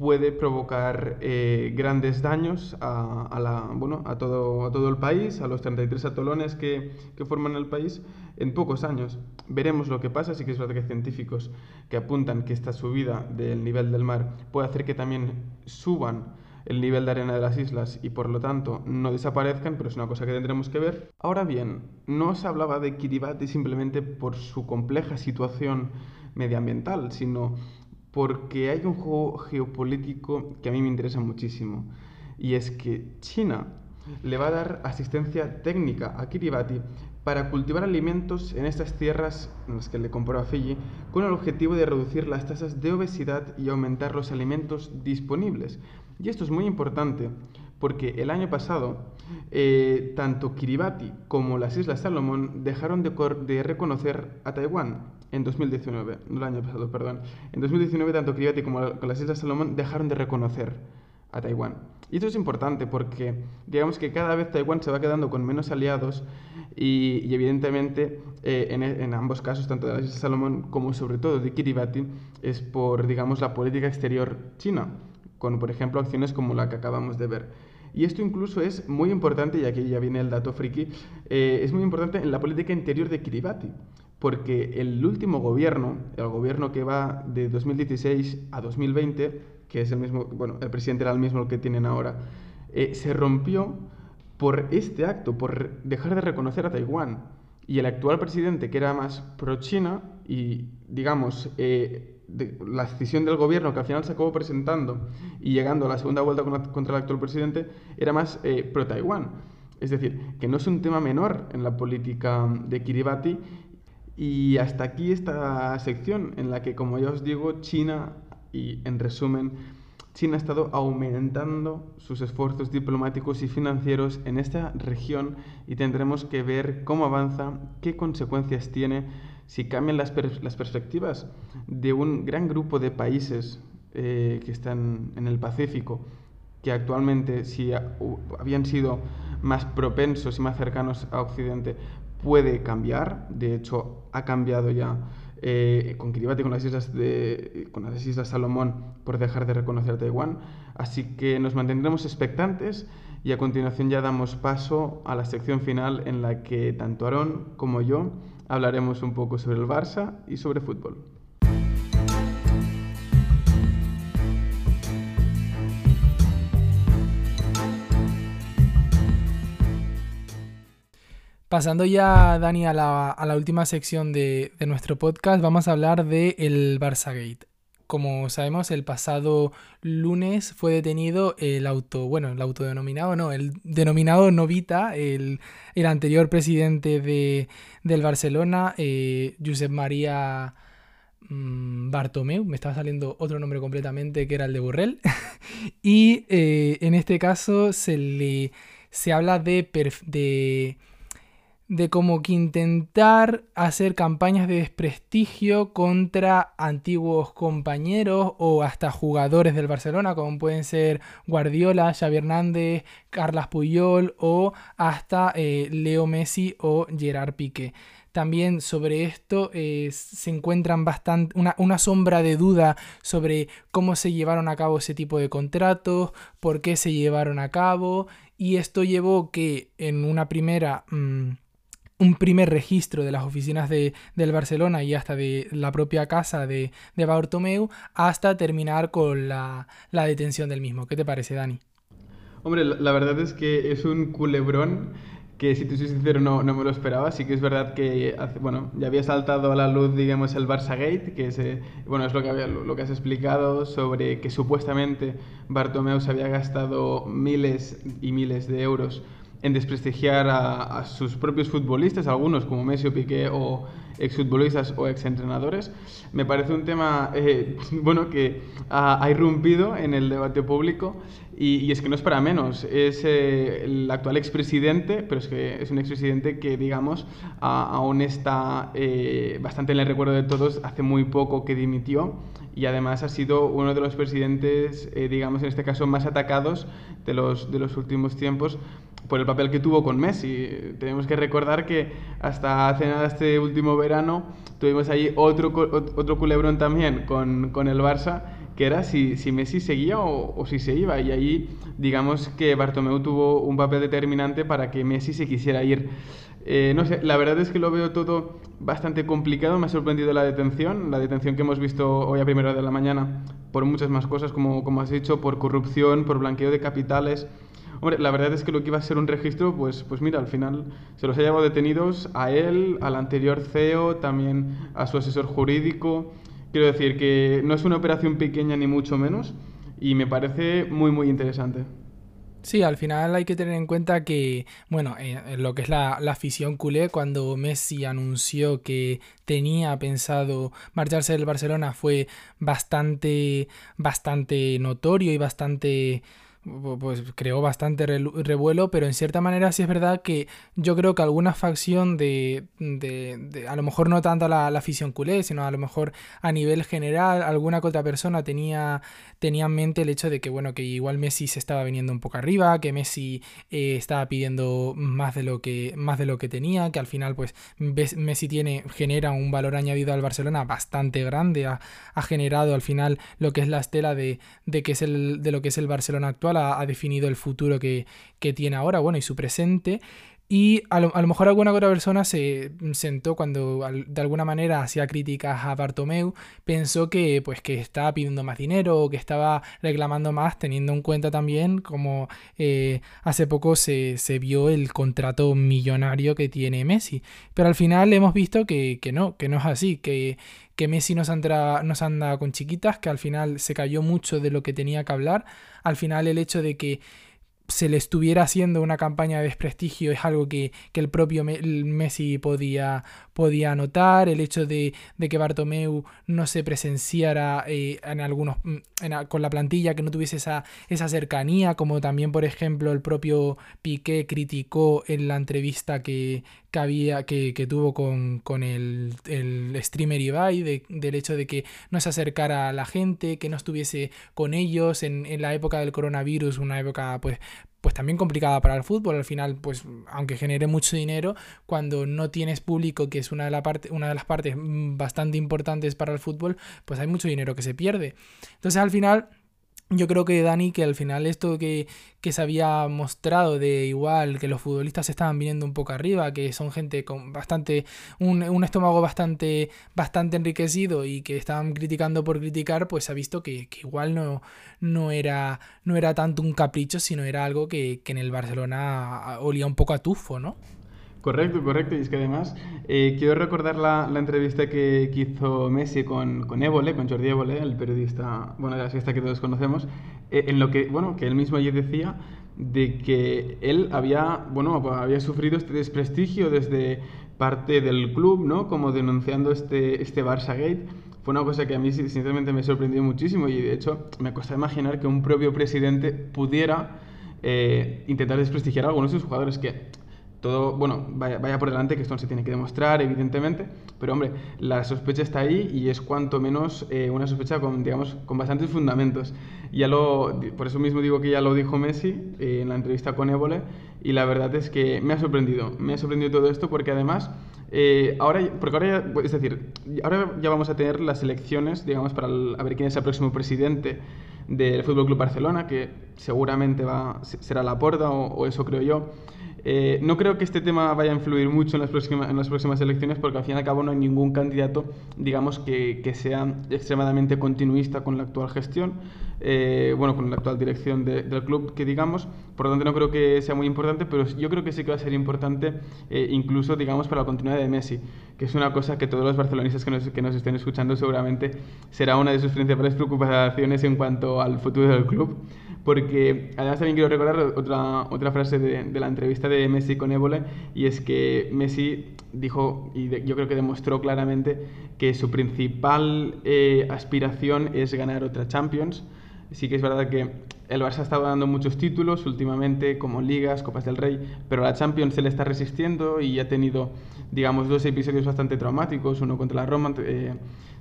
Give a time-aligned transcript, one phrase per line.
[0.00, 5.46] puede provocar eh, grandes daños a, la, bueno, a, todo, a todo el país, a
[5.46, 8.00] los 33 atolones que, que, forman el país,
[8.38, 9.18] en pocos años.
[9.46, 11.50] Veremos lo que pasa, sí que es verdad que hay científicos
[11.90, 15.32] que apuntan que esta subida del nivel del mar puede hacer que también
[15.66, 16.32] suban
[16.64, 19.96] el nivel de arena de las islas y por lo tanto no desaparezcan, pero es
[19.96, 21.10] una cosa que tendremos que ver.
[21.18, 25.90] Ahora bien, no se hablaba de Kiribati simplemente por su compleja situación
[26.34, 27.56] medioambiental, sino
[28.10, 31.84] porque hay un juego geopolítico que a mí me interesa muchísimo
[32.38, 33.66] y es que China
[34.22, 36.80] le va a dar asistencia técnica a Kiribati
[37.22, 40.76] para cultivar alimentos en estas tierras en las que le compró a Fiji
[41.12, 45.78] con el objetivo de reducir las tasas de obesidad y aumentar los alimentos disponibles.
[46.18, 47.30] Y esto es muy importante
[47.78, 49.04] porque el año pasado
[49.50, 56.38] eh, tanto Kiribati como las Islas Salomón dejaron de, reconocer a Taiwán en 2019, no
[56.38, 57.20] el año pasado, perdón.
[57.52, 60.74] En 2019 tanto Kiribati como las Islas Salomón dejaron de reconocer
[61.32, 61.76] a Taiwán.
[62.10, 63.34] Y esto es importante porque
[63.66, 66.24] digamos que cada vez Taiwán se va quedando con menos aliados
[66.74, 71.38] y, evidentemente eh, en, en, ambos casos, tanto de las Islas Salomón como sobre todo
[71.38, 72.06] de Kiribati,
[72.42, 74.88] es por digamos la política exterior china
[75.40, 77.48] con, por ejemplo, acciones como la que acabamos de ver.
[77.94, 80.88] Y esto incluso es muy importante, y aquí ya viene el dato friki,
[81.28, 83.72] eh, es muy importante en la política interior de Kiribati,
[84.18, 89.98] porque el último gobierno, el gobierno que va de 2016 a 2020, que es el
[89.98, 92.18] mismo, bueno, el presidente era el mismo que tienen ahora,
[92.72, 93.78] eh, se rompió
[94.36, 97.24] por este acto, por dejar de reconocer a Taiwán.
[97.66, 102.19] Y el actual presidente, que era más pro-China y, digamos, eh,
[102.66, 105.08] la decisión del gobierno que al final se acabó presentando
[105.40, 109.30] y llegando a la segunda vuelta contra el actual presidente era más eh, pro-Taiwán.
[109.80, 113.38] Es decir, que no es un tema menor en la política de Kiribati
[114.16, 118.12] y hasta aquí esta sección en la que, como ya os digo, China,
[118.52, 119.52] y en resumen,
[120.12, 126.42] China ha estado aumentando sus esfuerzos diplomáticos y financieros en esta región y tendremos que
[126.42, 129.06] ver cómo avanza, qué consecuencias tiene
[129.50, 131.26] si cambian las, perspectivas
[131.66, 133.60] de un gran grupo de países
[133.94, 136.02] eh, que están en el Pacífico,
[136.62, 137.72] que actualmente si
[138.38, 139.00] habían sido
[139.42, 141.74] más propensos y más cercanos a Occidente,
[142.22, 143.26] puede cambiar.
[143.28, 144.98] De hecho, ha cambiado ya
[145.42, 149.94] eh, con Kiribati, con las, islas de, con las Islas Salomón, por dejar de reconocer
[149.94, 150.38] a Taiwán.
[150.76, 152.86] Así que nos mantendremos expectantes
[153.24, 157.48] y a continuación ya damos paso a la sección final en la que tanto Aarón
[157.56, 158.12] como yo
[158.50, 161.04] hablaremos un poco sobre el Barça y sobre fútbol.
[171.48, 176.80] Pasando ya, Dani, a la, última sección de, nuestro podcast, vamos a hablar del el
[176.80, 177.49] Barça Gate.
[177.90, 179.50] Como sabemos, el pasado
[179.82, 185.40] lunes fue detenido el auto, bueno, el autodenominado, no, el denominado Novita, el,
[185.84, 187.48] anterior presidente de,
[187.82, 190.54] del Barcelona, eh, Josep María
[191.30, 195.00] mm, Bartomeu, me estaba saliendo otro nombre completamente que era el de Borrell,
[195.82, 198.52] y eh, en este caso se le
[198.90, 199.64] se habla de
[201.70, 209.68] de como que intentar hacer campañas de desprestigio contra antiguos compañeros o hasta jugadores del
[209.68, 216.88] Barcelona, como pueden ser Guardiola, Xavi Hernández, Carlas Puyol o hasta eh, Leo Messi o
[216.98, 217.72] Gerard Piqué.
[218.10, 224.48] también sobre esto eh, se encuentran bastante una, sombra de duda sobre cómo se llevaron
[224.48, 229.30] a cabo ese tipo de contratos, por qué se llevaron a cabo y esto llevó
[229.30, 230.84] que en una primera...
[230.90, 231.34] Mm,
[232.00, 236.46] un primer registro de las oficinas de, del Barcelona y hasta de la propia casa
[236.46, 240.86] de, de Bartomeu hasta terminar con la, la detención del mismo.
[240.86, 241.60] ¿Qué te parece, Dani?
[242.42, 244.94] Hombre, la verdad es que es un culebrón
[245.36, 247.10] que si te soy sincero no, no me lo esperaba.
[247.12, 250.70] Sí que es verdad que bueno, ya había saltado a la luz, digamos, el Barça
[250.70, 254.30] Gate, que es, eh, bueno, es lo que, había, lo que has explicado sobre que
[254.30, 255.14] supuestamente
[255.48, 259.02] Bartomeu se había gastado miles y miles de euros
[259.42, 263.66] en desprestigiar a, sus propios futbolistas, algunos como Messi o Piqué o
[263.98, 265.70] exfutbolistas o exentrenadores.
[266.12, 270.96] Me parece un tema eh, bueno que ha, irrumpido en el debate público
[271.36, 272.64] y, es que no es para menos.
[272.64, 277.06] Es eh, el actual expresidente, pero es que es un expresidente que, digamos,
[277.40, 280.60] aún está eh, bastante en el recuerdo de todos.
[280.64, 282.14] Hace muy poco que dimitió
[282.54, 286.66] y además ha sido uno de los presidentes, digamos, en este caso, más atacados
[287.06, 288.58] de los, de los últimos tiempos
[289.10, 290.48] por el papel que tuvo con Messi.
[290.78, 294.22] Tenemos que recordar que hasta hace nada este último verano
[294.58, 295.52] tuvimos ahí otro,
[295.96, 298.22] otro culebrón también con, con el Barça,
[298.56, 301.00] que era si, si Messi seguía o, si se iba.
[301.00, 305.90] Y ahí digamos que Bartomeu tuvo un papel determinante para que Messi se quisiera ir.
[306.46, 309.58] Eh, no sé, la verdad es que lo veo todo bastante complicado.
[309.58, 312.64] Me ha sorprendido la detención, la detención que hemos visto hoy a primera hora de
[312.64, 316.60] la mañana, por muchas más cosas, como, como has dicho, por corrupción, por blanqueo de
[316.60, 317.26] capitales.
[317.80, 320.18] Hombre, la verdad es que lo que iba a ser un registro, pues, pues mira,
[320.18, 320.66] al final
[320.96, 326.12] se los ha llevado detenidos a él, al anterior CEO, también a su asesor jurídico.
[326.52, 329.34] Quiero decir que no es una operación pequeña ni mucho menos
[329.80, 331.64] y me parece muy, muy interesante.
[332.42, 335.98] Sí, al final hay que tener en cuenta que, bueno, en lo que es la,
[336.00, 344.58] la, afición culé, cuando Messi anunció que tenía pensado marcharse del Barcelona fue bastante, bastante
[344.58, 346.02] notorio y bastante
[346.42, 350.26] pues creó bastante revuelo, pero en cierta manera sí es verdad que
[350.56, 354.92] yo creo que alguna facción de, de, a lo mejor no tanto la, la, afición
[354.92, 358.80] culé, sino a lo mejor a nivel general, alguna que otra persona tenía,
[359.18, 362.00] tenía en mente el hecho de que, bueno, que igual Messi se estaba viniendo un
[362.00, 366.30] poco arriba, que Messi eh, estaba pidiendo más de, lo que, más de lo que
[366.30, 371.46] tenía, que al final, pues, Messi tiene, genera un valor añadido al Barcelona bastante grande,
[371.46, 371.60] ha,
[372.00, 375.42] generado al final lo que es la estela de, de, que es el, de lo
[375.42, 377.86] que es el Barcelona actual ha, definido el futuro que,
[378.18, 379.80] que, tiene ahora, bueno, y su presente.
[380.32, 385.44] Y a lo, mejor alguna otra persona se sentó cuando de alguna manera hacía críticas
[385.44, 386.14] a Bartomeu,
[386.44, 390.82] pensó que pues que estaba pidiendo más dinero o que estaba reclamando más, teniendo en
[390.82, 392.06] cuenta también como
[392.38, 397.02] eh, hace poco se, se, vio el contrato millonario que tiene Messi.
[397.34, 400.16] Pero al final hemos visto que, que no, que no es así, que,
[400.60, 404.42] que Messi nos anda, anda con chiquitas, que al final se cayó mucho de lo
[404.42, 405.24] que tenía que hablar.
[405.62, 406.80] Al final el hecho de que
[407.48, 412.18] se le estuviera haciendo una campaña de desprestigio es algo que, que el propio Messi
[412.18, 418.36] podía, podía notar, el hecho de, de que Bartomeu no se presenciara eh, en algunos
[418.44, 418.58] mm,
[419.08, 423.38] con la plantilla, que no tuviese esa, esa cercanía, como también por ejemplo el propio
[423.62, 429.56] Piqué criticó en la entrevista que, que había, que, que tuvo con, con el, el,
[429.62, 433.36] streamer Ibai, de, del hecho de que no se acercara a la gente, que no
[433.36, 437.18] estuviese con ellos en, en la época del coronavirus, una época pues
[437.60, 438.96] pues también complicada para el fútbol.
[438.96, 441.14] Al final, pues aunque genere mucho dinero,
[441.46, 445.18] cuando no tienes público, que es una de, la parte, una de las partes bastante
[445.18, 447.94] importantes para el fútbol, pues hay mucho dinero que se pierde.
[448.34, 449.08] Entonces al final
[449.70, 451.68] yo creo que Dani, que al final esto que,
[452.00, 456.32] que, se había mostrado de igual, que los futbolistas estaban viniendo un poco arriba, que
[456.32, 457.64] son gente con bastante,
[458.00, 463.22] un, un estómago bastante, bastante enriquecido y que estaban criticando por criticar, pues ha visto
[463.22, 464.22] que, que, igual no,
[464.58, 469.18] no, era, no era tanto un capricho, sino era algo que, que en el Barcelona
[469.20, 470.36] olía un poco a tufo, ¿no?
[471.00, 471.74] Correcto, correcto.
[471.74, 472.36] Y es que además
[472.68, 477.38] eh, quiero recordar la, la entrevista que, hizo Messi con, con Évole, con Jordi Évole,
[477.38, 479.66] el periodista, bueno, de la fiesta que todos conocemos,
[480.10, 481.96] eh, en lo que, bueno, que él mismo allí decía
[482.36, 486.80] de que él había, bueno, había sufrido este desprestigio desde
[487.18, 488.48] parte del club, ¿no?
[488.48, 490.66] Como denunciando este, este Barça Gate.
[491.02, 494.34] Fue una cosa que a mí sinceramente me sorprendió muchísimo y de hecho me cuesta
[494.34, 496.78] imaginar que un propio presidente pudiera
[497.22, 499.70] eh, intentar desprestigiar a algunos de sus jugadores que
[500.20, 503.46] todo, bueno, vaya, vaya, por delante que esto no se tiene que demostrar, evidentemente,
[503.78, 507.96] pero hombre, la sospecha está ahí y es cuanto menos eh, una sospecha con, digamos,
[508.04, 509.14] con bastantes fundamentos.
[509.50, 512.94] Ya lo, por eso mismo digo que ya lo dijo Messi eh, en la entrevista
[512.94, 513.40] con Évole
[513.82, 517.10] y la verdad es que me ha sorprendido, me ha sorprendido todo esto porque además,
[517.50, 519.52] eh, ahora, porque ahora ya, es decir,
[519.82, 523.10] ahora ya vamos a tener las elecciones, digamos, para a ver quién es el próximo
[523.10, 523.80] presidente
[524.28, 528.90] del Fútbol Club Barcelona, que seguramente va, será la porta o, o eso creo yo.
[529.44, 533.18] Eh, no creo que este tema vaya a influir mucho en las, próximas, elecciones porque
[533.18, 534.64] al fin y al cabo no hay ningún candidato,
[534.96, 538.74] digamos, que, que sea extremadamente continuista con la actual gestión,
[539.20, 542.08] eh, bueno, con la actual dirección del club, que digamos.
[542.36, 544.70] Por lo tanto, no creo que sea muy importante, pero yo creo que sí que
[544.70, 545.54] va a ser importante
[545.90, 547.80] eh, incluso, digamos, para la continuidad de Messi,
[548.18, 551.32] que es una cosa que todos los barcelonistas que nos, que nos estén escuchando seguramente
[551.70, 555.16] será una de sus principales preocupaciones en cuanto al futuro del club
[555.64, 559.92] porque además también quiero recordar otra, otra frase de, de la entrevista de Messi con
[559.92, 560.22] Évole,
[560.54, 564.46] y es que Messi dijo, y yo creo que demostró claramente,
[564.78, 568.84] que su principal eh, aspiración es ganar otra Champions.
[569.30, 570.10] Sí que es verdad que
[570.48, 574.54] el Barça ha estado dando muchos títulos últimamente, como ligas, Copas del Rey, pero la
[574.54, 576.70] Champions se le está resistiendo y ha tenido,
[577.12, 580.14] digamos, dos episodios bastante traumáticos, uno contra la Roma, eh,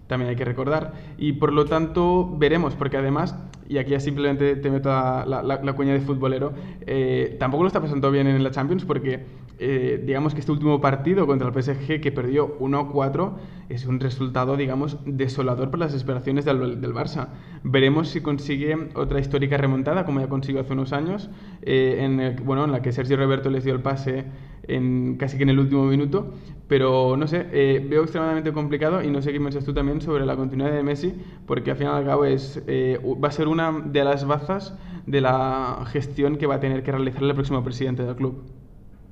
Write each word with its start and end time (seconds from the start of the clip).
también 0.05 0.29
hay 0.29 0.35
que 0.35 0.45
recordar. 0.45 0.93
Y 1.17 1.33
por 1.33 1.53
lo 1.53 1.65
tanto 1.65 2.35
veremos, 2.37 2.75
porque 2.75 2.97
además, 2.97 3.35
y 3.69 3.77
aquí 3.77 3.91
ya 3.91 3.99
simplemente 3.99 4.55
te 4.55 4.69
meto 4.71 4.89
la, 4.89 5.43
la, 5.43 5.73
cuña 5.73 5.93
de 5.93 6.01
futbolero, 6.01 6.51
eh, 6.87 7.37
tampoco 7.39 7.63
lo 7.63 7.67
está 7.67 7.79
pasando 7.79 8.09
bien 8.09 8.25
en 8.25 8.43
la 8.43 8.49
Champions 8.49 8.83
porque 8.83 9.23
eh, 9.59 10.01
digamos 10.03 10.33
que 10.33 10.39
este 10.39 10.51
último 10.51 10.81
partido 10.81 11.27
contra 11.27 11.49
el 11.49 11.53
PSG 11.53 12.01
que 12.01 12.11
perdió 12.11 12.57
1-4 12.59 13.33
es 13.69 13.85
un 13.85 13.99
resultado, 13.99 14.57
digamos, 14.57 14.97
desolador 15.05 15.69
para 15.69 15.85
las 15.85 15.93
esperaciones 15.93 16.45
del, 16.45 16.81
del, 16.81 16.93
Barça. 16.93 17.27
Veremos 17.63 18.07
si 18.07 18.21
consigue 18.21 18.89
otra 18.95 19.19
histórica 19.19 19.57
remontada, 19.57 20.03
como 20.05 20.19
ya 20.19 20.27
consiguió 20.27 20.61
hace 20.61 20.73
unos 20.73 20.91
años, 20.91 21.29
eh, 21.61 21.97
en, 21.99 22.43
bueno, 22.45 22.65
en 22.65 22.71
la 22.71 22.81
que 22.81 22.91
Sergio 22.91 23.17
Roberto 23.17 23.51
les 23.51 23.63
dio 23.63 23.73
el 23.73 23.81
pase 23.81 24.25
en, 24.69 25.17
casi 25.17 25.37
que 25.37 25.43
en 25.43 25.49
el 25.49 25.59
último 25.59 25.85
minuto, 25.85 26.33
pero 26.67 27.17
no 27.17 27.27
sé, 27.27 27.47
eh, 27.51 27.85
veo 27.89 28.03
extremadamente 28.03 28.53
complicado 28.53 29.03
y 29.03 29.09
no 29.09 29.21
sé 29.21 29.31
qué 29.33 29.39
piensas 29.39 29.65
tú 29.65 29.73
también 29.73 30.01
sobre 30.01 30.25
la 30.25 30.35
continuidad 30.35 30.71
de 30.71 30.83
Messi, 30.83 31.13
porque 31.45 31.71
al 31.71 31.77
fin 31.77 31.87
y 31.87 31.89
al 31.89 32.05
cabo 32.05 32.25
es, 32.25 32.61
eh, 32.67 32.99
va 33.03 33.29
a 33.29 33.31
ser 33.31 33.47
una 33.47 33.71
de 33.71 34.03
las 34.03 34.25
bazas 34.25 34.77
de 35.05 35.21
la 35.21 35.83
gestión 35.91 36.37
que 36.37 36.45
va 36.45 36.55
a 36.55 36.59
tener 36.59 36.83
que 36.83 36.91
realizar 36.91 37.23
el 37.23 37.33
próximo 37.33 37.63
presidente 37.63 38.03
del 38.03 38.15
club. 38.15 38.43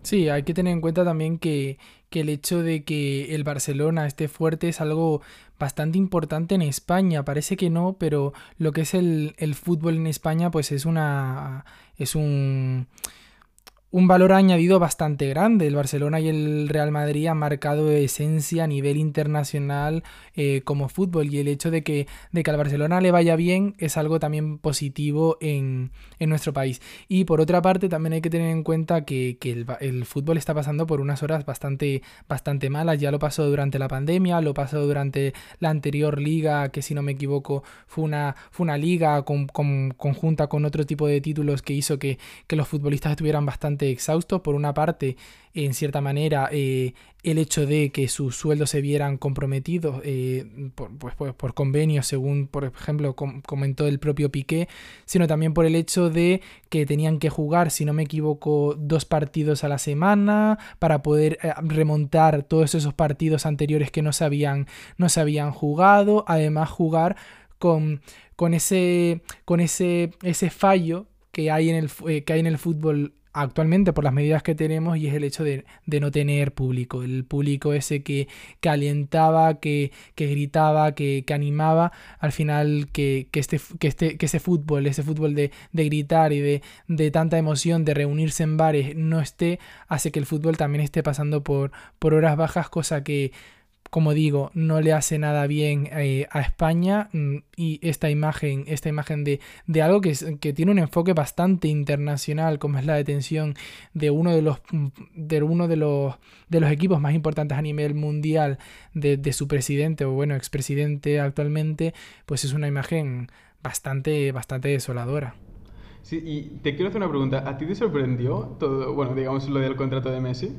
Sí, 0.03 0.29
hay 0.29 0.43
que 0.43 0.53
tener 0.53 0.71
en 0.71 0.79
cuenta 0.79 1.03
también 1.03 1.37
que, 1.37 1.79
que 2.09 2.21
el 2.21 2.29
hecho 2.29 2.63
de 2.63 2.83
que 2.83 3.35
el 3.35 3.43
Barcelona 3.43 4.07
esté 4.07 4.29
fuerte 4.29 4.69
es 4.69 4.79
algo 4.79 5.21
bastante 5.59 5.97
importante 5.97 6.55
en 6.55 6.61
España. 6.61 7.25
Parece 7.25 7.57
que 7.57 7.69
no, 7.69 7.97
pero 7.99 8.31
lo 8.57 8.71
que 8.71 8.81
es 8.81 8.93
el, 8.93 9.35
el 9.37 9.55
fútbol 9.55 9.95
en 9.95 10.07
España, 10.07 10.49
pues 10.51 10.71
es 10.71 10.85
una. 10.85 11.65
es 11.97 12.15
un 12.15 12.87
un 13.89 14.07
valor 14.07 14.33
añadido 14.33 14.79
bastante 14.79 15.27
grande. 15.29 15.67
El 15.67 15.75
Barcelona 15.75 16.19
y 16.19 16.27
el 16.27 16.67
Real 16.67 16.91
Madrid 16.91 17.27
han 17.27 17.37
marcado 17.37 17.89
esencia 17.91 18.65
a 18.65 18.67
nivel 18.67 18.97
internacional 18.97 20.03
eh, 20.35 20.61
como 20.65 20.89
fútbol 20.89 21.33
y 21.33 21.39
el 21.39 21.47
hecho 21.47 21.71
de 21.71 21.83
que, 21.83 22.07
de 22.31 22.43
que 22.43 22.51
al 22.51 22.57
Barcelona 22.57 22.99
le 22.99 23.11
vaya 23.11 23.35
bien 23.37 23.75
es 23.77 23.95
algo 23.95 24.19
también 24.19 24.57
positivo 24.57 25.37
en, 25.39 25.91
en 26.19 26.29
nuestro 26.29 26.51
país. 26.51 26.81
Y 27.07 27.23
por 27.23 27.39
otra 27.39 27.61
parte 27.61 27.87
también 27.87 28.13
hay 28.13 28.21
que 28.21 28.29
tener 28.29 28.51
en 28.51 28.63
cuenta 28.63 29.05
que, 29.05 29.37
que 29.39 29.51
el, 29.51 29.65
el, 29.79 30.05
fútbol 30.05 30.37
está 30.37 30.53
pasando 30.53 30.85
por 30.85 30.99
unas 30.99 31.23
horas 31.23 31.45
bastante, 31.45 32.01
bastante 32.27 32.69
malas. 32.69 32.99
Ya 32.99 33.11
lo 33.11 33.19
pasó 33.19 33.45
durante 33.45 33.79
la 33.79 33.87
pandemia, 33.87 34.41
lo 34.41 34.53
pasó 34.53 34.85
durante 34.85 35.33
la 35.59 35.69
anterior 35.69 36.19
liga, 36.19 36.69
que 36.69 36.81
si 36.81 36.93
no 36.93 37.01
me 37.03 37.13
equivoco 37.13 37.63
fue 37.87 38.03
una, 38.03 38.35
fue 38.51 38.65
una 38.65 38.77
liga 38.77 39.23
con, 39.23 39.47
con, 39.47 39.91
conjunta 39.91 40.47
con 40.47 40.65
otro 40.65 40.85
tipo 40.85 41.07
de 41.07 41.21
títulos 41.21 41.61
que 41.61 41.73
hizo 41.73 41.97
que, 41.99 42.19
que 42.47 42.55
los 42.57 42.67
futbolistas 42.67 43.11
estuvieran 43.11 43.45
bastante 43.45 43.76
exhausto. 43.79 44.43
Por 44.43 44.55
una 44.55 44.73
parte, 44.73 45.15
en 45.53 45.73
cierta 45.73 46.01
manera, 46.01 46.49
eh, 46.51 46.93
el 47.23 47.37
hecho 47.37 47.65
de 47.65 47.91
que 47.91 48.07
sus 48.07 48.35
sueldos 48.35 48.71
se 48.71 48.81
vieran 48.81 49.17
comprometidos 49.17 50.01
eh, 50.03 50.71
por, 50.75 50.97
pues, 50.97 51.15
pues, 51.15 51.33
por, 51.33 51.53
convenios, 51.53 52.07
según, 52.07 52.47
por 52.47 52.65
ejemplo, 52.65 53.15
comentó 53.15 53.87
el 53.87 53.99
propio 53.99 54.31
Piqué, 54.31 54.67
sino 55.05 55.27
también 55.27 55.53
por 55.53 55.65
el 55.65 55.75
hecho 55.75 56.09
de 56.09 56.41
que 56.69 56.85
tenían 56.85 57.19
que 57.19 57.29
jugar, 57.29 57.71
si 57.71 57.85
no 57.85 57.93
me 57.93 58.03
equivoco, 58.03 58.75
dos 58.77 59.05
partidos 59.05 59.63
a 59.63 59.67
la 59.67 59.77
semana 59.77 60.57
para 60.79 61.01
poder 61.03 61.37
eh, 61.43 61.53
remontar 61.61 62.43
todos 62.43 62.75
esos 62.75 62.93
partidos 62.93 63.45
anteriores 63.45 63.91
que 63.91 64.01
no 64.01 64.13
se 64.13 64.25
habían, 64.25 64.67
no 64.97 65.09
se 65.09 65.21
jugado. 65.51 66.23
Además, 66.27 66.69
jugar 66.69 67.15
con, 67.59 68.01
con 68.35 68.53
ese, 68.53 69.21
con 69.45 69.59
ese, 69.59 70.11
ese 70.23 70.49
fallo 70.49 71.07
que 71.31 71.51
hay 71.51 71.69
en 71.69 71.75
el, 71.75 72.23
que 72.23 72.33
hay 72.33 72.39
en 72.39 72.47
el 72.47 72.57
fútbol 72.57 73.13
actualmente 73.33 73.93
por 73.93 74.03
las 74.03 74.13
medidas 74.13 74.43
que 74.43 74.55
tenemos 74.55 74.97
y 74.97 75.07
es 75.07 75.13
el 75.13 75.23
hecho 75.23 75.43
de, 75.43 75.65
no 75.85 76.11
tener 76.11 76.53
público, 76.53 77.03
el 77.03 77.25
público 77.25 77.73
ese 77.73 78.03
que, 78.03 78.27
que 78.59 78.69
alentaba, 78.69 79.59
que, 79.59 79.91
que 80.15 80.27
gritaba, 80.27 80.93
que, 80.93 81.23
que, 81.25 81.33
animaba, 81.33 81.91
al 82.19 82.31
final 82.31 82.89
que, 82.91 83.27
que, 83.31 83.39
este, 83.39 83.59
que, 83.79 83.87
este, 83.87 84.17
que 84.17 84.25
ese 84.25 84.39
fútbol, 84.39 84.87
ese 84.87 85.03
fútbol 85.03 85.35
de, 85.35 85.51
de 85.71 85.85
gritar 85.85 86.33
y 86.33 86.39
de, 86.39 86.61
de, 86.87 87.11
tanta 87.11 87.37
emoción, 87.37 87.85
de 87.85 87.93
reunirse 87.93 88.43
en 88.43 88.57
bares, 88.57 88.95
no 88.95 89.19
esté, 89.19 89.59
hace 89.87 90.11
que 90.11 90.19
el 90.19 90.25
fútbol 90.25 90.57
también 90.57 90.83
esté 90.83 91.03
pasando 91.03 91.43
por, 91.43 91.71
por 91.99 92.13
horas 92.13 92.37
bajas, 92.37 92.69
cosa 92.69 93.03
que 93.03 93.31
como 93.89 94.13
digo, 94.13 94.51
no 94.53 94.81
le 94.81 94.93
hace 94.93 95.19
nada 95.19 95.47
bien 95.47 95.89
eh, 95.91 96.27
a 96.31 96.41
España 96.41 97.09
mm, 97.13 97.37
y 97.55 97.79
esta 97.87 98.09
imagen, 98.09 98.65
esta 98.67 98.89
imagen 98.89 99.23
de, 99.23 99.39
de 99.65 99.81
algo 99.81 100.01
que, 100.01 100.13
que, 100.39 100.53
tiene 100.53 100.71
un 100.71 100.79
enfoque 100.79 101.13
bastante 101.13 101.67
internacional, 101.67 102.59
como 102.59 102.79
es 102.79 102.85
la 102.85 102.95
detención 102.95 103.55
de 103.93 104.11
uno 104.11 104.33
de 104.33 104.41
los, 104.41 104.59
mm, 104.71 104.87
de 105.15 105.43
uno 105.43 105.67
de 105.67 105.77
los, 105.77 106.15
de 106.49 106.59
los 106.59 106.71
equipos 106.71 106.99
más 107.01 107.13
importantes 107.13 107.57
a 107.57 107.61
nivel 107.61 107.95
mundial 107.95 108.57
de, 108.93 109.17
de 109.17 109.33
su 109.33 109.47
presidente 109.47 110.05
o 110.05 110.11
bueno, 110.11 110.35
expresidente 110.35 111.19
actualmente, 111.19 111.93
pues 112.25 112.43
es 112.43 112.53
una 112.53 112.67
imagen 112.67 113.29
bastante, 113.61 114.31
bastante 114.31 114.69
desoladora. 114.69 115.35
Sí, 116.01 116.21
y 116.25 116.41
te 116.63 116.75
quiero 116.75 116.87
hacer 116.87 117.01
una 117.01 117.09
pregunta. 117.09 117.49
¿A 117.49 117.57
ti 117.57 117.65
te 117.65 117.75
sorprendió 117.75 118.55
todo, 118.59 118.93
bueno, 118.93 119.13
digamos, 119.13 119.49
lo 119.49 119.59
del 119.59 119.75
contrato 119.75 120.09
de 120.09 120.21
Messi? 120.21 120.55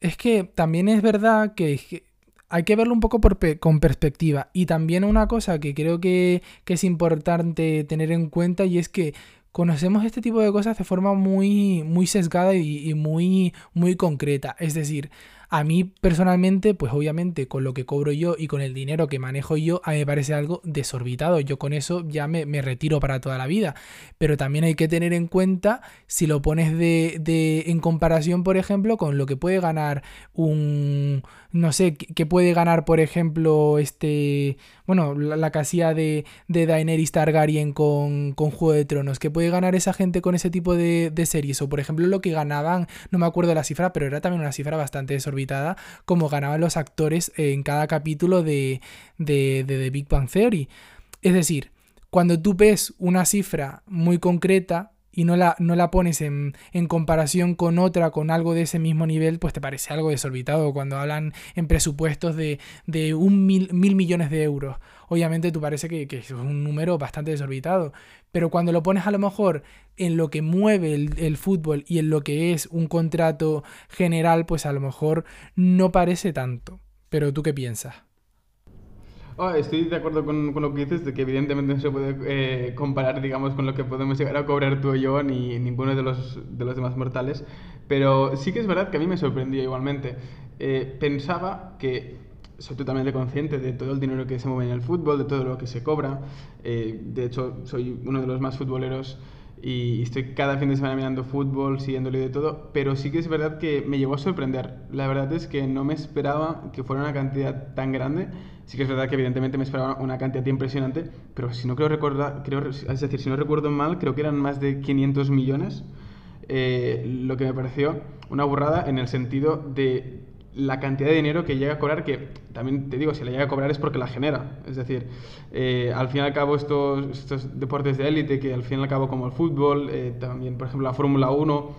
Es 0.00 0.16
que 0.16 0.44
también 0.44 0.88
es 0.88 1.02
verdad 1.02 1.54
que 1.54 2.04
hay 2.48 2.62
que 2.64 2.76
verlo 2.76 2.94
un 2.94 3.00
poco 3.00 3.20
con 3.60 3.80
perspectiva. 3.80 4.50
Y 4.52 4.66
también 4.66 5.04
una 5.04 5.28
cosa 5.28 5.58
que 5.58 5.74
creo 5.74 6.00
que, 6.00 6.42
que, 6.64 6.74
es 6.74 6.84
importante 6.84 7.84
tener 7.84 8.10
en 8.12 8.28
cuenta 8.30 8.64
y 8.64 8.78
es 8.78 8.88
que 8.88 9.14
conocemos 9.52 10.04
este 10.04 10.22
tipo 10.22 10.40
de 10.40 10.52
cosas 10.52 10.78
de 10.78 10.84
forma 10.84 11.14
muy, 11.14 11.82
muy 11.84 12.06
sesgada 12.06 12.54
y, 12.54 12.88
y 12.88 12.94
muy, 12.94 13.54
muy 13.74 13.96
concreta. 13.96 14.56
Es 14.58 14.74
decir, 14.74 15.10
a 15.50 15.64
mí 15.64 15.84
personalmente, 15.84 16.74
pues 16.74 16.92
obviamente 16.92 17.48
con 17.48 17.64
lo 17.64 17.72
que 17.72 17.86
cobro 17.86 18.12
yo 18.12 18.36
y 18.38 18.48
con 18.48 18.60
el 18.60 18.74
dinero 18.74 19.06
que 19.06 19.18
manejo 19.18 19.56
yo, 19.56 19.80
a 19.84 19.92
mí 19.92 19.98
me 19.98 20.06
parece 20.06 20.34
algo 20.34 20.60
desorbitado. 20.64 21.40
Yo 21.40 21.58
con 21.58 21.72
eso 21.72 22.04
ya 22.06 22.28
me, 22.28 22.44
me 22.44 22.60
retiro 22.60 23.00
para 23.00 23.20
toda 23.20 23.38
la 23.38 23.46
vida. 23.46 23.74
Pero 24.18 24.36
también 24.36 24.64
hay 24.64 24.74
que 24.74 24.88
tener 24.88 25.12
en 25.12 25.26
cuenta 25.26 25.80
si 26.06 26.26
lo 26.26 26.42
pones 26.42 26.76
de, 26.76 27.16
de 27.20 27.64
en 27.68 27.80
comparación, 27.80 28.44
por 28.44 28.56
ejemplo, 28.56 28.96
con 28.98 29.16
lo 29.16 29.26
que 29.26 29.36
puede 29.36 29.60
ganar 29.60 30.02
un 30.34 31.22
no 31.50 31.72
sé, 31.72 31.94
qué 31.94 32.26
puede 32.26 32.52
ganar, 32.52 32.84
por 32.84 33.00
ejemplo, 33.00 33.78
este, 33.78 34.58
bueno, 34.86 35.14
la, 35.14 35.50
casilla 35.50 35.94
de, 35.94 36.26
de 36.46 36.66
Daenerys 36.66 37.12
Targaryen 37.12 37.72
con, 37.72 38.32
con 38.32 38.50
Juego 38.50 38.74
de 38.74 38.84
Tronos, 38.84 39.18
que 39.18 39.30
puede 39.30 39.48
ganar 39.48 39.74
esa 39.74 39.94
gente 39.94 40.20
con 40.20 40.34
ese 40.34 40.50
tipo 40.50 40.74
de, 40.74 41.10
de, 41.10 41.26
series, 41.26 41.62
o 41.62 41.68
por 41.68 41.80
ejemplo 41.80 42.06
lo 42.06 42.20
que 42.20 42.32
ganaban, 42.32 42.86
no 43.10 43.18
me 43.18 43.26
acuerdo 43.26 43.54
la 43.54 43.64
cifra, 43.64 43.92
pero 43.94 44.06
era 44.06 44.20
también 44.20 44.42
una 44.42 44.52
cifra 44.52 44.76
bastante 44.76 45.14
desorbitada, 45.14 45.76
como 46.04 46.28
ganaban 46.28 46.60
los 46.60 46.76
actores 46.76 47.32
en 47.36 47.62
cada 47.62 47.86
capítulo 47.86 48.42
de, 48.42 48.82
de, 49.16 49.64
de 49.66 49.78
The 49.78 49.90
Big 49.90 50.08
Bang 50.08 50.28
Theory. 50.28 50.68
Es 51.22 51.32
decir, 51.32 51.70
cuando 52.10 52.40
tú 52.40 52.54
ves 52.54 52.94
una 52.98 53.24
cifra 53.24 53.82
muy 53.86 54.18
concreta, 54.18 54.92
y 55.12 55.24
no 55.24 55.36
la, 55.36 55.56
no 55.58 55.74
la 55.74 55.90
pones 55.90 56.20
en, 56.20 56.54
en, 56.72 56.86
comparación 56.86 57.54
con 57.54 57.78
otra, 57.78 58.10
con 58.10 58.30
algo 58.30 58.54
de 58.54 58.62
ese 58.62 58.78
mismo 58.78 59.06
nivel, 59.06 59.38
pues 59.38 59.52
te 59.52 59.60
parece 59.60 59.92
algo 59.92 60.10
desorbitado 60.10 60.72
cuando 60.72 60.98
hablan 60.98 61.32
en 61.54 61.66
presupuestos 61.66 62.36
de, 62.36 62.58
de 62.86 63.14
un 63.14 63.46
mil, 63.46 63.72
mil, 63.72 63.94
millones 63.94 64.30
de 64.30 64.42
euros. 64.42 64.76
Obviamente 65.08 65.50
tú 65.52 65.60
parece 65.60 65.88
que, 65.88 66.06
que, 66.06 66.18
es 66.18 66.30
un 66.30 66.64
número 66.64 66.98
bastante 66.98 67.30
desorbitado, 67.30 67.92
pero 68.32 68.50
cuando 68.50 68.72
lo 68.72 68.82
pones 68.82 69.06
a 69.06 69.10
lo 69.10 69.18
mejor 69.18 69.62
en 69.96 70.16
lo 70.16 70.30
que 70.30 70.42
mueve 70.42 70.94
el, 70.94 71.18
el 71.18 71.36
fútbol 71.36 71.84
y 71.88 71.98
en 71.98 72.10
lo 72.10 72.22
que 72.22 72.52
es 72.52 72.66
un 72.66 72.86
contrato 72.86 73.64
general, 73.88 74.46
pues 74.46 74.66
a 74.66 74.72
lo 74.72 74.80
mejor 74.80 75.24
no 75.56 75.90
parece 75.90 76.32
tanto. 76.32 76.80
Pero 77.08 77.32
tú 77.32 77.42
qué 77.42 77.54
piensas? 77.54 78.07
Oh, 79.40 79.50
estoy 79.50 79.84
de 79.84 79.94
acuerdo 79.94 80.24
con, 80.24 80.52
con, 80.52 80.62
lo 80.64 80.74
que 80.74 80.84
dices, 80.84 81.04
de 81.04 81.14
que 81.14 81.22
evidentemente 81.22 81.72
no 81.72 81.78
se 81.80 81.92
puede 81.92 82.16
eh, 82.26 82.74
comparar, 82.74 83.22
digamos, 83.22 83.54
con 83.54 83.66
lo 83.66 83.74
que 83.74 83.84
podemos 83.84 84.18
llegar 84.18 84.36
a 84.36 84.44
cobrar 84.44 84.80
tú 84.80 84.96
y 84.96 85.00
yo, 85.00 85.22
ni 85.22 85.60
ninguno 85.60 85.94
de 85.94 86.02
los, 86.02 86.40
de 86.58 86.64
los 86.64 86.74
demás 86.74 86.96
mortales, 86.96 87.44
pero 87.86 88.36
sí 88.36 88.52
que 88.52 88.58
es 88.58 88.66
verdad 88.66 88.90
que 88.90 88.96
a 88.96 89.00
mí 89.00 89.06
me 89.06 89.16
sorprendió 89.16 89.62
igualmente. 89.62 90.16
Eh, 90.58 90.96
pensaba 90.98 91.76
que 91.78 92.16
soy 92.58 92.76
totalmente 92.76 93.12
consciente 93.12 93.58
de 93.58 93.72
todo 93.74 93.92
el 93.92 94.00
dinero 94.00 94.26
que 94.26 94.40
se 94.40 94.48
mueve 94.48 94.72
en 94.72 94.72
el 94.72 94.82
fútbol, 94.82 95.18
de 95.18 95.24
todo 95.24 95.44
lo 95.44 95.56
que 95.56 95.68
se 95.68 95.84
cobra. 95.84 96.20
Eh, 96.64 97.00
de 97.00 97.24
hecho, 97.26 97.58
soy 97.62 97.96
uno 98.04 98.20
de 98.20 98.26
los 98.26 98.40
más 98.40 98.58
futboleros 98.58 99.20
y 99.62 100.02
estoy 100.02 100.34
cada 100.34 100.58
fin 100.58 100.68
de 100.68 100.76
semana 100.76 100.96
mirando 100.96 101.24
fútbol, 101.24 101.80
siguiéndolo 101.80 102.18
y 102.18 102.20
de 102.20 102.30
todo, 102.30 102.70
pero 102.72 102.96
sí 102.96 103.10
que 103.10 103.18
es 103.18 103.28
verdad 103.28 103.58
que 103.58 103.82
me 103.86 103.98
llegó 103.98 104.14
a 104.14 104.18
sorprender. 104.18 104.74
La 104.90 105.06
verdad 105.06 105.32
es 105.32 105.46
que 105.46 105.66
no 105.66 105.84
me 105.84 105.94
esperaba 105.94 106.70
que 106.72 106.82
fuera 106.82 107.02
una 107.02 107.12
cantidad 107.12 107.74
tan 107.74 107.92
grande. 107.92 108.28
Sí 108.66 108.76
que 108.76 108.82
es 108.82 108.88
verdad 108.88 109.08
que 109.08 109.14
evidentemente 109.14 109.56
me 109.58 109.64
esperaba 109.64 109.98
una 110.00 110.18
cantidad 110.18 110.44
impresionante, 110.46 111.10
pero 111.34 111.52
si 111.52 111.66
no 111.66 111.74
creo 111.74 111.88
recordar, 111.88 112.42
creo, 112.44 112.68
es 112.68 113.00
decir, 113.00 113.20
si 113.20 113.30
no 113.30 113.36
recuerdo 113.36 113.70
mal, 113.70 113.98
creo 113.98 114.14
que 114.14 114.20
eran 114.20 114.36
más 114.36 114.60
de 114.60 114.80
500 114.80 115.30
millones, 115.30 115.84
eh, 116.48 117.02
lo 117.06 117.36
que 117.36 117.44
me 117.44 117.54
pareció 117.54 118.02
una 118.30 118.44
burrada 118.44 118.84
en 118.86 118.98
el 118.98 119.08
sentido 119.08 119.56
de 119.56 120.27
la 120.58 120.80
cantidad 120.80 121.08
de 121.08 121.14
dinero 121.14 121.44
que 121.44 121.56
llega 121.56 121.74
a 121.74 121.78
cobrar, 121.78 122.02
que 122.02 122.30
también 122.52 122.90
te 122.90 122.98
digo, 122.98 123.14
si 123.14 123.22
la 123.22 123.30
llega 123.30 123.44
a 123.44 123.48
cobrar 123.48 123.70
es 123.70 123.78
porque 123.78 123.96
la 123.96 124.08
genera. 124.08 124.58
Es 124.66 124.74
decir, 124.74 125.06
eh, 125.52 125.92
al 125.94 126.08
fin 126.08 126.22
y 126.22 126.24
al 126.24 126.32
cabo 126.32 126.56
estos, 126.56 127.06
estos 127.16 127.60
deportes 127.60 127.96
de 127.96 128.08
élite, 128.08 128.40
que 128.40 128.52
al 128.52 128.64
fin 128.64 128.80
y 128.80 128.82
al 128.82 128.88
cabo 128.88 129.08
como 129.08 129.26
el 129.26 129.32
fútbol, 129.32 129.88
eh, 129.88 130.12
también 130.18 130.58
por 130.58 130.66
ejemplo 130.66 130.88
la 130.88 130.94
Fórmula 130.94 131.30
1, 131.30 131.70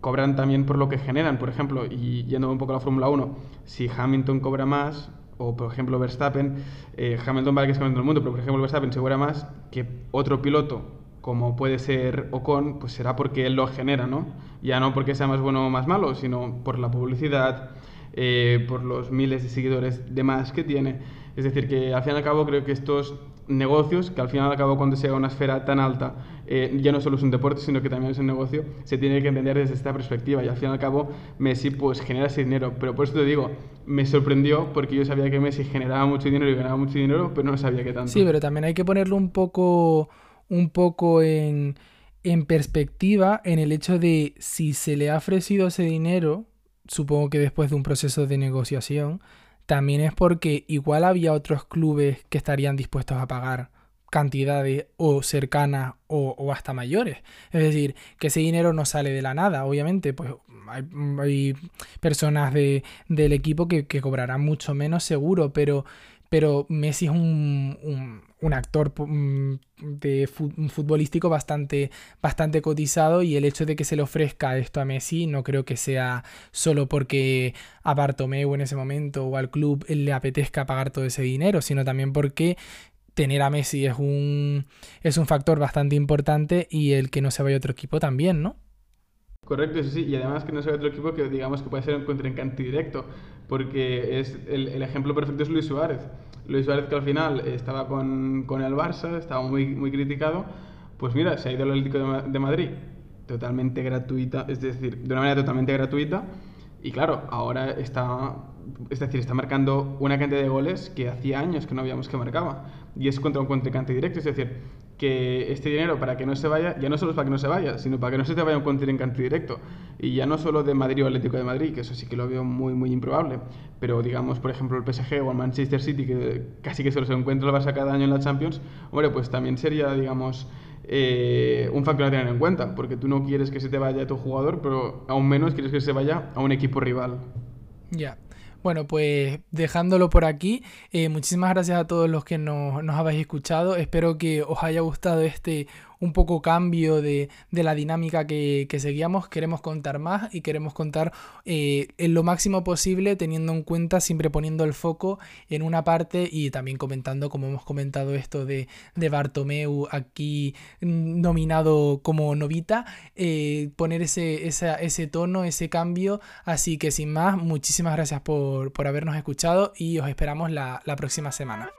cobran 0.00 0.36
también 0.36 0.64
por 0.64 0.78
lo 0.78 0.88
que 0.88 0.96
generan. 0.96 1.38
Por 1.38 1.50
ejemplo, 1.50 1.84
y 1.84 2.24
yendo 2.24 2.50
un 2.50 2.56
poco 2.56 2.72
a 2.72 2.76
la 2.76 2.80
Fórmula 2.80 3.10
1, 3.10 3.36
si 3.66 3.90
Hamilton 3.94 4.40
cobra 4.40 4.64
más, 4.64 5.10
o 5.36 5.54
por 5.54 5.70
ejemplo 5.70 5.98
Verstappen, 5.98 6.64
eh, 6.96 7.18
Hamilton 7.24 7.54
vale 7.54 7.66
que 7.66 7.72
es 7.72 7.78
campeón 7.78 7.94
del 7.94 8.04
mundo, 8.04 8.22
pero 8.22 8.30
por 8.30 8.40
ejemplo 8.40 8.62
Verstappen 8.62 8.90
se 8.90 9.00
cobra 9.00 9.18
más 9.18 9.46
que 9.70 9.86
otro 10.12 10.40
piloto 10.40 10.98
como 11.28 11.56
puede 11.56 11.78
ser 11.78 12.28
Ocon, 12.30 12.78
pues 12.78 12.92
será 12.92 13.14
porque 13.14 13.44
él 13.44 13.54
lo 13.54 13.66
genera, 13.66 14.06
¿no? 14.06 14.28
Ya 14.62 14.80
no 14.80 14.94
porque 14.94 15.14
sea 15.14 15.26
más 15.26 15.40
bueno 15.40 15.66
o 15.66 15.68
más 15.68 15.86
malo, 15.86 16.14
sino 16.14 16.62
por 16.64 16.78
la 16.78 16.90
publicidad, 16.90 17.72
eh, 18.20 18.64
por 18.66 18.82
los 18.82 19.12
miles 19.12 19.44
de 19.44 19.48
seguidores 19.48 20.12
de 20.12 20.24
más 20.24 20.50
que 20.50 20.64
tiene. 20.64 20.98
Es 21.36 21.44
decir, 21.44 21.68
que 21.68 21.94
al 21.94 22.02
fin 22.02 22.14
y 22.14 22.16
al 22.16 22.24
cabo 22.24 22.44
creo 22.44 22.64
que 22.64 22.72
estos 22.72 23.14
negocios, 23.46 24.10
que 24.10 24.20
al 24.20 24.28
fin 24.28 24.40
y 24.40 24.42
al 24.42 24.56
cabo 24.56 24.76
cuando 24.76 24.96
sea 24.96 25.14
una 25.14 25.28
esfera 25.28 25.64
tan 25.64 25.78
alta, 25.78 26.16
eh, 26.48 26.76
ya 26.82 26.90
no 26.90 27.00
solo 27.00 27.16
es 27.16 27.22
un 27.22 27.30
deporte, 27.30 27.60
sino 27.60 27.80
que 27.80 27.88
también 27.88 28.10
es 28.10 28.18
un 28.18 28.26
negocio, 28.26 28.64
se 28.82 28.98
tiene 28.98 29.22
que 29.22 29.28
entender 29.28 29.56
desde 29.56 29.74
esta 29.74 29.92
perspectiva 29.92 30.42
y 30.42 30.48
al 30.48 30.56
fin 30.56 30.68
y 30.68 30.72
al 30.72 30.80
cabo 30.80 31.10
Messi 31.38 31.70
pues 31.70 32.00
genera 32.00 32.26
ese 32.26 32.42
dinero. 32.42 32.74
Pero 32.80 32.96
por 32.96 33.04
eso 33.04 33.14
te 33.14 33.24
digo, 33.24 33.52
me 33.86 34.04
sorprendió 34.04 34.72
porque 34.72 34.96
yo 34.96 35.04
sabía 35.04 35.30
que 35.30 35.38
Messi 35.38 35.62
generaba 35.62 36.04
mucho 36.04 36.24
dinero 36.24 36.50
y 36.50 36.56
ganaba 36.56 36.76
mucho 36.76 36.98
dinero, 36.98 37.30
pero 37.32 37.48
no 37.48 37.56
sabía 37.56 37.84
que 37.84 37.92
tanto. 37.92 38.10
Sí, 38.10 38.24
pero 38.24 38.40
también 38.40 38.64
hay 38.64 38.74
que 38.74 38.84
ponerlo 38.84 39.14
un 39.14 39.30
poco, 39.30 40.08
un 40.48 40.70
poco 40.70 41.22
en, 41.22 41.76
en 42.24 42.46
perspectiva 42.46 43.40
en 43.44 43.60
el 43.60 43.70
hecho 43.70 44.00
de 44.00 44.34
si 44.38 44.72
se 44.72 44.96
le 44.96 45.08
ha 45.08 45.18
ofrecido 45.18 45.68
ese 45.68 45.84
dinero 45.84 46.47
supongo 46.88 47.30
que 47.30 47.38
después 47.38 47.70
de 47.70 47.76
un 47.76 47.82
proceso 47.82 48.26
de 48.26 48.38
negociación, 48.38 49.22
también 49.66 50.00
es 50.00 50.14
porque 50.14 50.64
igual 50.66 51.04
había 51.04 51.32
otros 51.32 51.64
clubes 51.64 52.24
que 52.30 52.38
estarían 52.38 52.76
dispuestos 52.76 53.18
a 53.18 53.28
pagar 53.28 53.70
cantidades 54.10 54.86
o 54.96 55.22
cercanas 55.22 55.94
o, 56.06 56.52
hasta 56.52 56.72
mayores. 56.72 57.18
Es 57.52 57.62
decir, 57.62 57.94
que 58.18 58.28
ese 58.28 58.40
dinero 58.40 58.72
no 58.72 58.86
sale 58.86 59.10
de 59.10 59.22
la 59.22 59.34
nada, 59.34 59.66
obviamente, 59.66 60.14
pues 60.14 60.32
hay, 60.68 61.54
personas 62.00 62.54
de, 62.54 62.82
del 63.08 63.32
equipo 63.32 63.68
que, 63.68 63.86
que 63.86 64.00
cobrarán 64.00 64.40
mucho 64.40 64.74
menos 64.74 65.04
seguro, 65.04 65.52
pero 65.52 65.84
pero 66.28 66.66
Messi 66.68 67.06
es 67.06 67.12
un, 67.12 68.22
un, 68.40 68.52
actor 68.52 68.92
mm, 68.96 69.58
de 69.80 70.26
futbolístico 70.26 71.28
bastante, 71.28 71.90
bastante 72.20 72.62
cotizado 72.62 73.22
y 73.22 73.36
el 73.36 73.44
hecho 73.44 73.66
de 73.66 73.76
que 73.76 73.84
se 73.84 73.96
le 73.96 74.02
ofrezca 74.02 74.56
esto 74.58 74.80
a 74.80 74.84
Messi 74.84 75.26
no 75.26 75.42
creo 75.42 75.64
que 75.64 75.76
sea 75.76 76.24
solo 76.50 76.88
porque 76.88 77.54
a 77.82 77.94
Bartomeu 77.94 78.54
en 78.54 78.60
ese 78.60 78.76
momento 78.76 79.26
o 79.26 79.36
al 79.36 79.50
club 79.50 79.84
le 79.88 80.12
apetezca 80.12 80.66
pagar 80.66 80.90
todo 80.90 81.04
ese 81.04 81.22
dinero, 81.22 81.62
sino 81.62 81.84
también 81.84 82.12
porque 82.12 82.56
tener 83.14 83.42
a 83.42 83.50
Messi 83.50 83.86
es 83.86 83.98
un, 83.98 84.66
es 85.02 85.16
un 85.16 85.26
factor 85.26 85.58
bastante 85.58 85.96
importante 85.96 86.68
y 86.70 86.92
el 86.92 87.10
que 87.10 87.20
no 87.20 87.30
se 87.30 87.42
vaya 87.42 87.56
a 87.56 87.58
otro 87.58 87.72
equipo 87.72 87.98
también, 88.00 88.42
¿no? 88.42 88.56
Correcto, 89.48 89.82
sí, 89.82 89.88
sí, 89.88 90.04
y 90.04 90.14
además 90.14 90.44
que 90.44 90.52
no 90.52 90.60
sea 90.60 90.74
otro 90.74 90.88
equipo 90.88 91.14
que 91.14 91.26
digamos 91.30 91.62
que 91.62 91.70
puede 91.70 91.82
ser 91.82 91.96
un 91.96 92.04
contrincante 92.04 92.62
directo, 92.62 93.06
porque 93.48 94.20
es 94.20 94.38
el, 94.46 94.82
ejemplo 94.82 95.14
perfecto 95.14 95.42
es 95.42 95.48
Luis 95.48 95.64
Suárez. 95.64 96.06
Luis 96.46 96.66
Suárez 96.66 96.84
que 96.84 96.94
al 96.94 97.02
final 97.02 97.40
estaba 97.40 97.88
con, 97.88 98.44
con, 98.44 98.60
el 98.60 98.74
Barça, 98.74 99.16
estaba 99.16 99.40
muy, 99.40 99.64
muy 99.68 99.90
criticado, 99.90 100.44
pues 100.98 101.14
mira, 101.14 101.38
se 101.38 101.48
ha 101.48 101.52
ido 101.52 101.62
al 101.62 101.70
Atlético 101.70 101.98
de, 101.98 102.30
de 102.30 102.38
Madrid 102.38 102.68
totalmente 103.24 103.82
gratuita, 103.82 104.44
es 104.48 104.60
decir, 104.60 104.98
de 104.98 105.14
una 105.14 105.22
manera 105.22 105.40
totalmente 105.40 105.72
gratuita, 105.72 106.24
y 106.82 106.92
claro, 106.92 107.22
ahora 107.30 107.70
está, 107.70 108.36
es 108.90 109.00
decir, 109.00 109.20
está 109.20 109.32
marcando 109.32 109.96
una 109.98 110.18
cantidad 110.18 110.42
de 110.42 110.48
goles 110.50 110.90
que 110.90 111.08
hacía 111.08 111.40
años 111.40 111.66
que 111.66 111.74
no 111.74 111.80
habíamos 111.80 112.10
que 112.10 112.18
marcaba, 112.18 112.66
y 112.96 113.08
es 113.08 113.18
contra 113.18 113.40
un 113.40 113.46
contrincante 113.46 113.94
directo, 113.94 114.18
es 114.18 114.26
decir, 114.26 114.58
que 114.98 115.52
este 115.52 115.68
dinero 115.70 115.98
para 115.98 116.16
que 116.16 116.26
no 116.26 116.34
se 116.34 116.48
vaya, 116.48 116.76
ya 116.78 116.88
no 116.88 116.98
solo 116.98 117.12
es 117.12 117.16
para 117.16 117.24
que 117.24 117.30
no 117.30 117.38
se 117.38 117.46
vaya, 117.46 117.78
sino 117.78 118.00
para 118.00 118.10
que 118.12 118.18
no 118.18 118.24
se 118.24 118.34
te 118.34 118.42
vaya 118.42 118.58
un 118.58 118.64
contrincante 118.64 119.22
directo. 119.22 119.60
Y 119.98 120.14
ya 120.14 120.26
no 120.26 120.38
solo 120.38 120.64
de 120.64 120.74
Madrid 120.74 121.04
o 121.04 121.06
Atlético 121.06 121.36
de 121.36 121.44
Madrid, 121.44 121.72
que 121.72 121.82
eso 121.82 121.94
sí 121.94 122.06
que 122.06 122.16
lo 122.16 122.28
veo 122.28 122.44
muy, 122.44 122.74
muy 122.74 122.92
improbable, 122.92 123.38
pero 123.80 124.02
digamos, 124.02 124.40
por 124.40 124.50
ejemplo, 124.50 124.76
el 124.76 124.84
PSG 124.84 125.22
o 125.24 125.30
el 125.30 125.36
Manchester 125.36 125.80
City, 125.80 126.04
que 126.04 126.42
casi 126.62 126.82
que 126.82 126.90
se 126.90 126.98
encuentra 126.98 127.48
el 127.48 127.54
Barça 127.54 127.72
cada 127.72 127.94
año 127.94 128.04
en 128.04 128.10
la 128.10 128.18
Champions, 128.18 128.60
hombre, 128.90 129.10
pues 129.10 129.30
también 129.30 129.56
sería, 129.56 129.94
digamos, 129.94 130.48
eh, 130.84 131.70
un 131.72 131.84
factor 131.84 132.06
a 132.06 132.10
tener 132.10 132.26
en 132.26 132.38
cuenta, 132.38 132.74
porque 132.74 132.96
tú 132.96 133.06
no 133.06 133.24
quieres 133.24 133.50
que 133.50 133.60
se 133.60 133.68
te 133.68 133.78
vaya 133.78 134.06
tu 134.06 134.16
jugador, 134.16 134.60
pero 134.62 135.04
aún 135.08 135.28
menos 135.28 135.54
quieres 135.54 135.70
que 135.70 135.80
se 135.80 135.92
vaya 135.92 136.30
a 136.34 136.40
un 136.40 136.50
equipo 136.50 136.80
rival. 136.80 137.18
Ya. 137.90 138.18
Bueno, 138.62 138.86
pues 138.86 139.40
dejándolo 139.52 140.10
por 140.10 140.24
aquí, 140.24 140.64
eh, 140.90 141.08
muchísimas 141.08 141.50
gracias 141.50 141.78
a 141.78 141.86
todos 141.86 142.10
los 142.10 142.24
que 142.24 142.38
nos, 142.38 142.82
nos 142.82 142.96
habéis 142.96 143.20
escuchado. 143.20 143.76
Espero 143.76 144.18
que 144.18 144.42
os 144.42 144.62
haya 144.62 144.80
gustado 144.80 145.22
este 145.22 145.68
un 146.00 146.12
poco 146.12 146.42
cambio 146.42 147.02
de, 147.02 147.28
de 147.50 147.62
la 147.62 147.74
dinámica 147.74 148.26
que, 148.26 148.66
que, 148.68 148.80
seguíamos. 148.80 149.28
Queremos 149.28 149.60
contar 149.60 149.98
más 149.98 150.34
y 150.34 150.40
queremos 150.40 150.74
contar 150.74 151.12
eh, 151.44 151.88
en 151.98 152.14
lo 152.14 152.22
máximo 152.22 152.64
posible, 152.64 153.16
teniendo 153.16 153.52
en 153.52 153.62
cuenta, 153.62 154.00
siempre 154.00 154.30
poniendo 154.30 154.64
el 154.64 154.74
foco 154.74 155.18
en 155.48 155.62
una 155.62 155.84
parte 155.84 156.28
y 156.30 156.50
también 156.50 156.78
comentando, 156.78 157.30
como 157.30 157.48
hemos 157.48 157.64
comentado, 157.64 158.14
esto 158.14 158.46
de, 158.46 158.68
de 158.94 159.08
Bartomeu 159.08 159.88
aquí 159.90 160.54
nominado 160.80 162.00
como 162.02 162.34
novita, 162.34 162.86
eh, 163.16 163.70
poner 163.76 164.02
ese, 164.02 164.46
esa, 164.46 164.74
ese 164.76 165.06
tono, 165.06 165.44
ese 165.44 165.68
cambio. 165.68 166.20
Así 166.44 166.78
que 166.78 166.90
sin 166.90 167.12
más, 167.12 167.36
muchísimas 167.36 167.94
gracias 167.94 168.20
por, 168.20 168.72
por 168.72 168.86
habernos 168.86 169.16
escuchado 169.16 169.72
y 169.76 169.98
os 169.98 170.08
esperamos 170.08 170.50
la, 170.50 170.82
la 170.84 170.96
próxima 170.96 171.32
semana. 171.32 171.70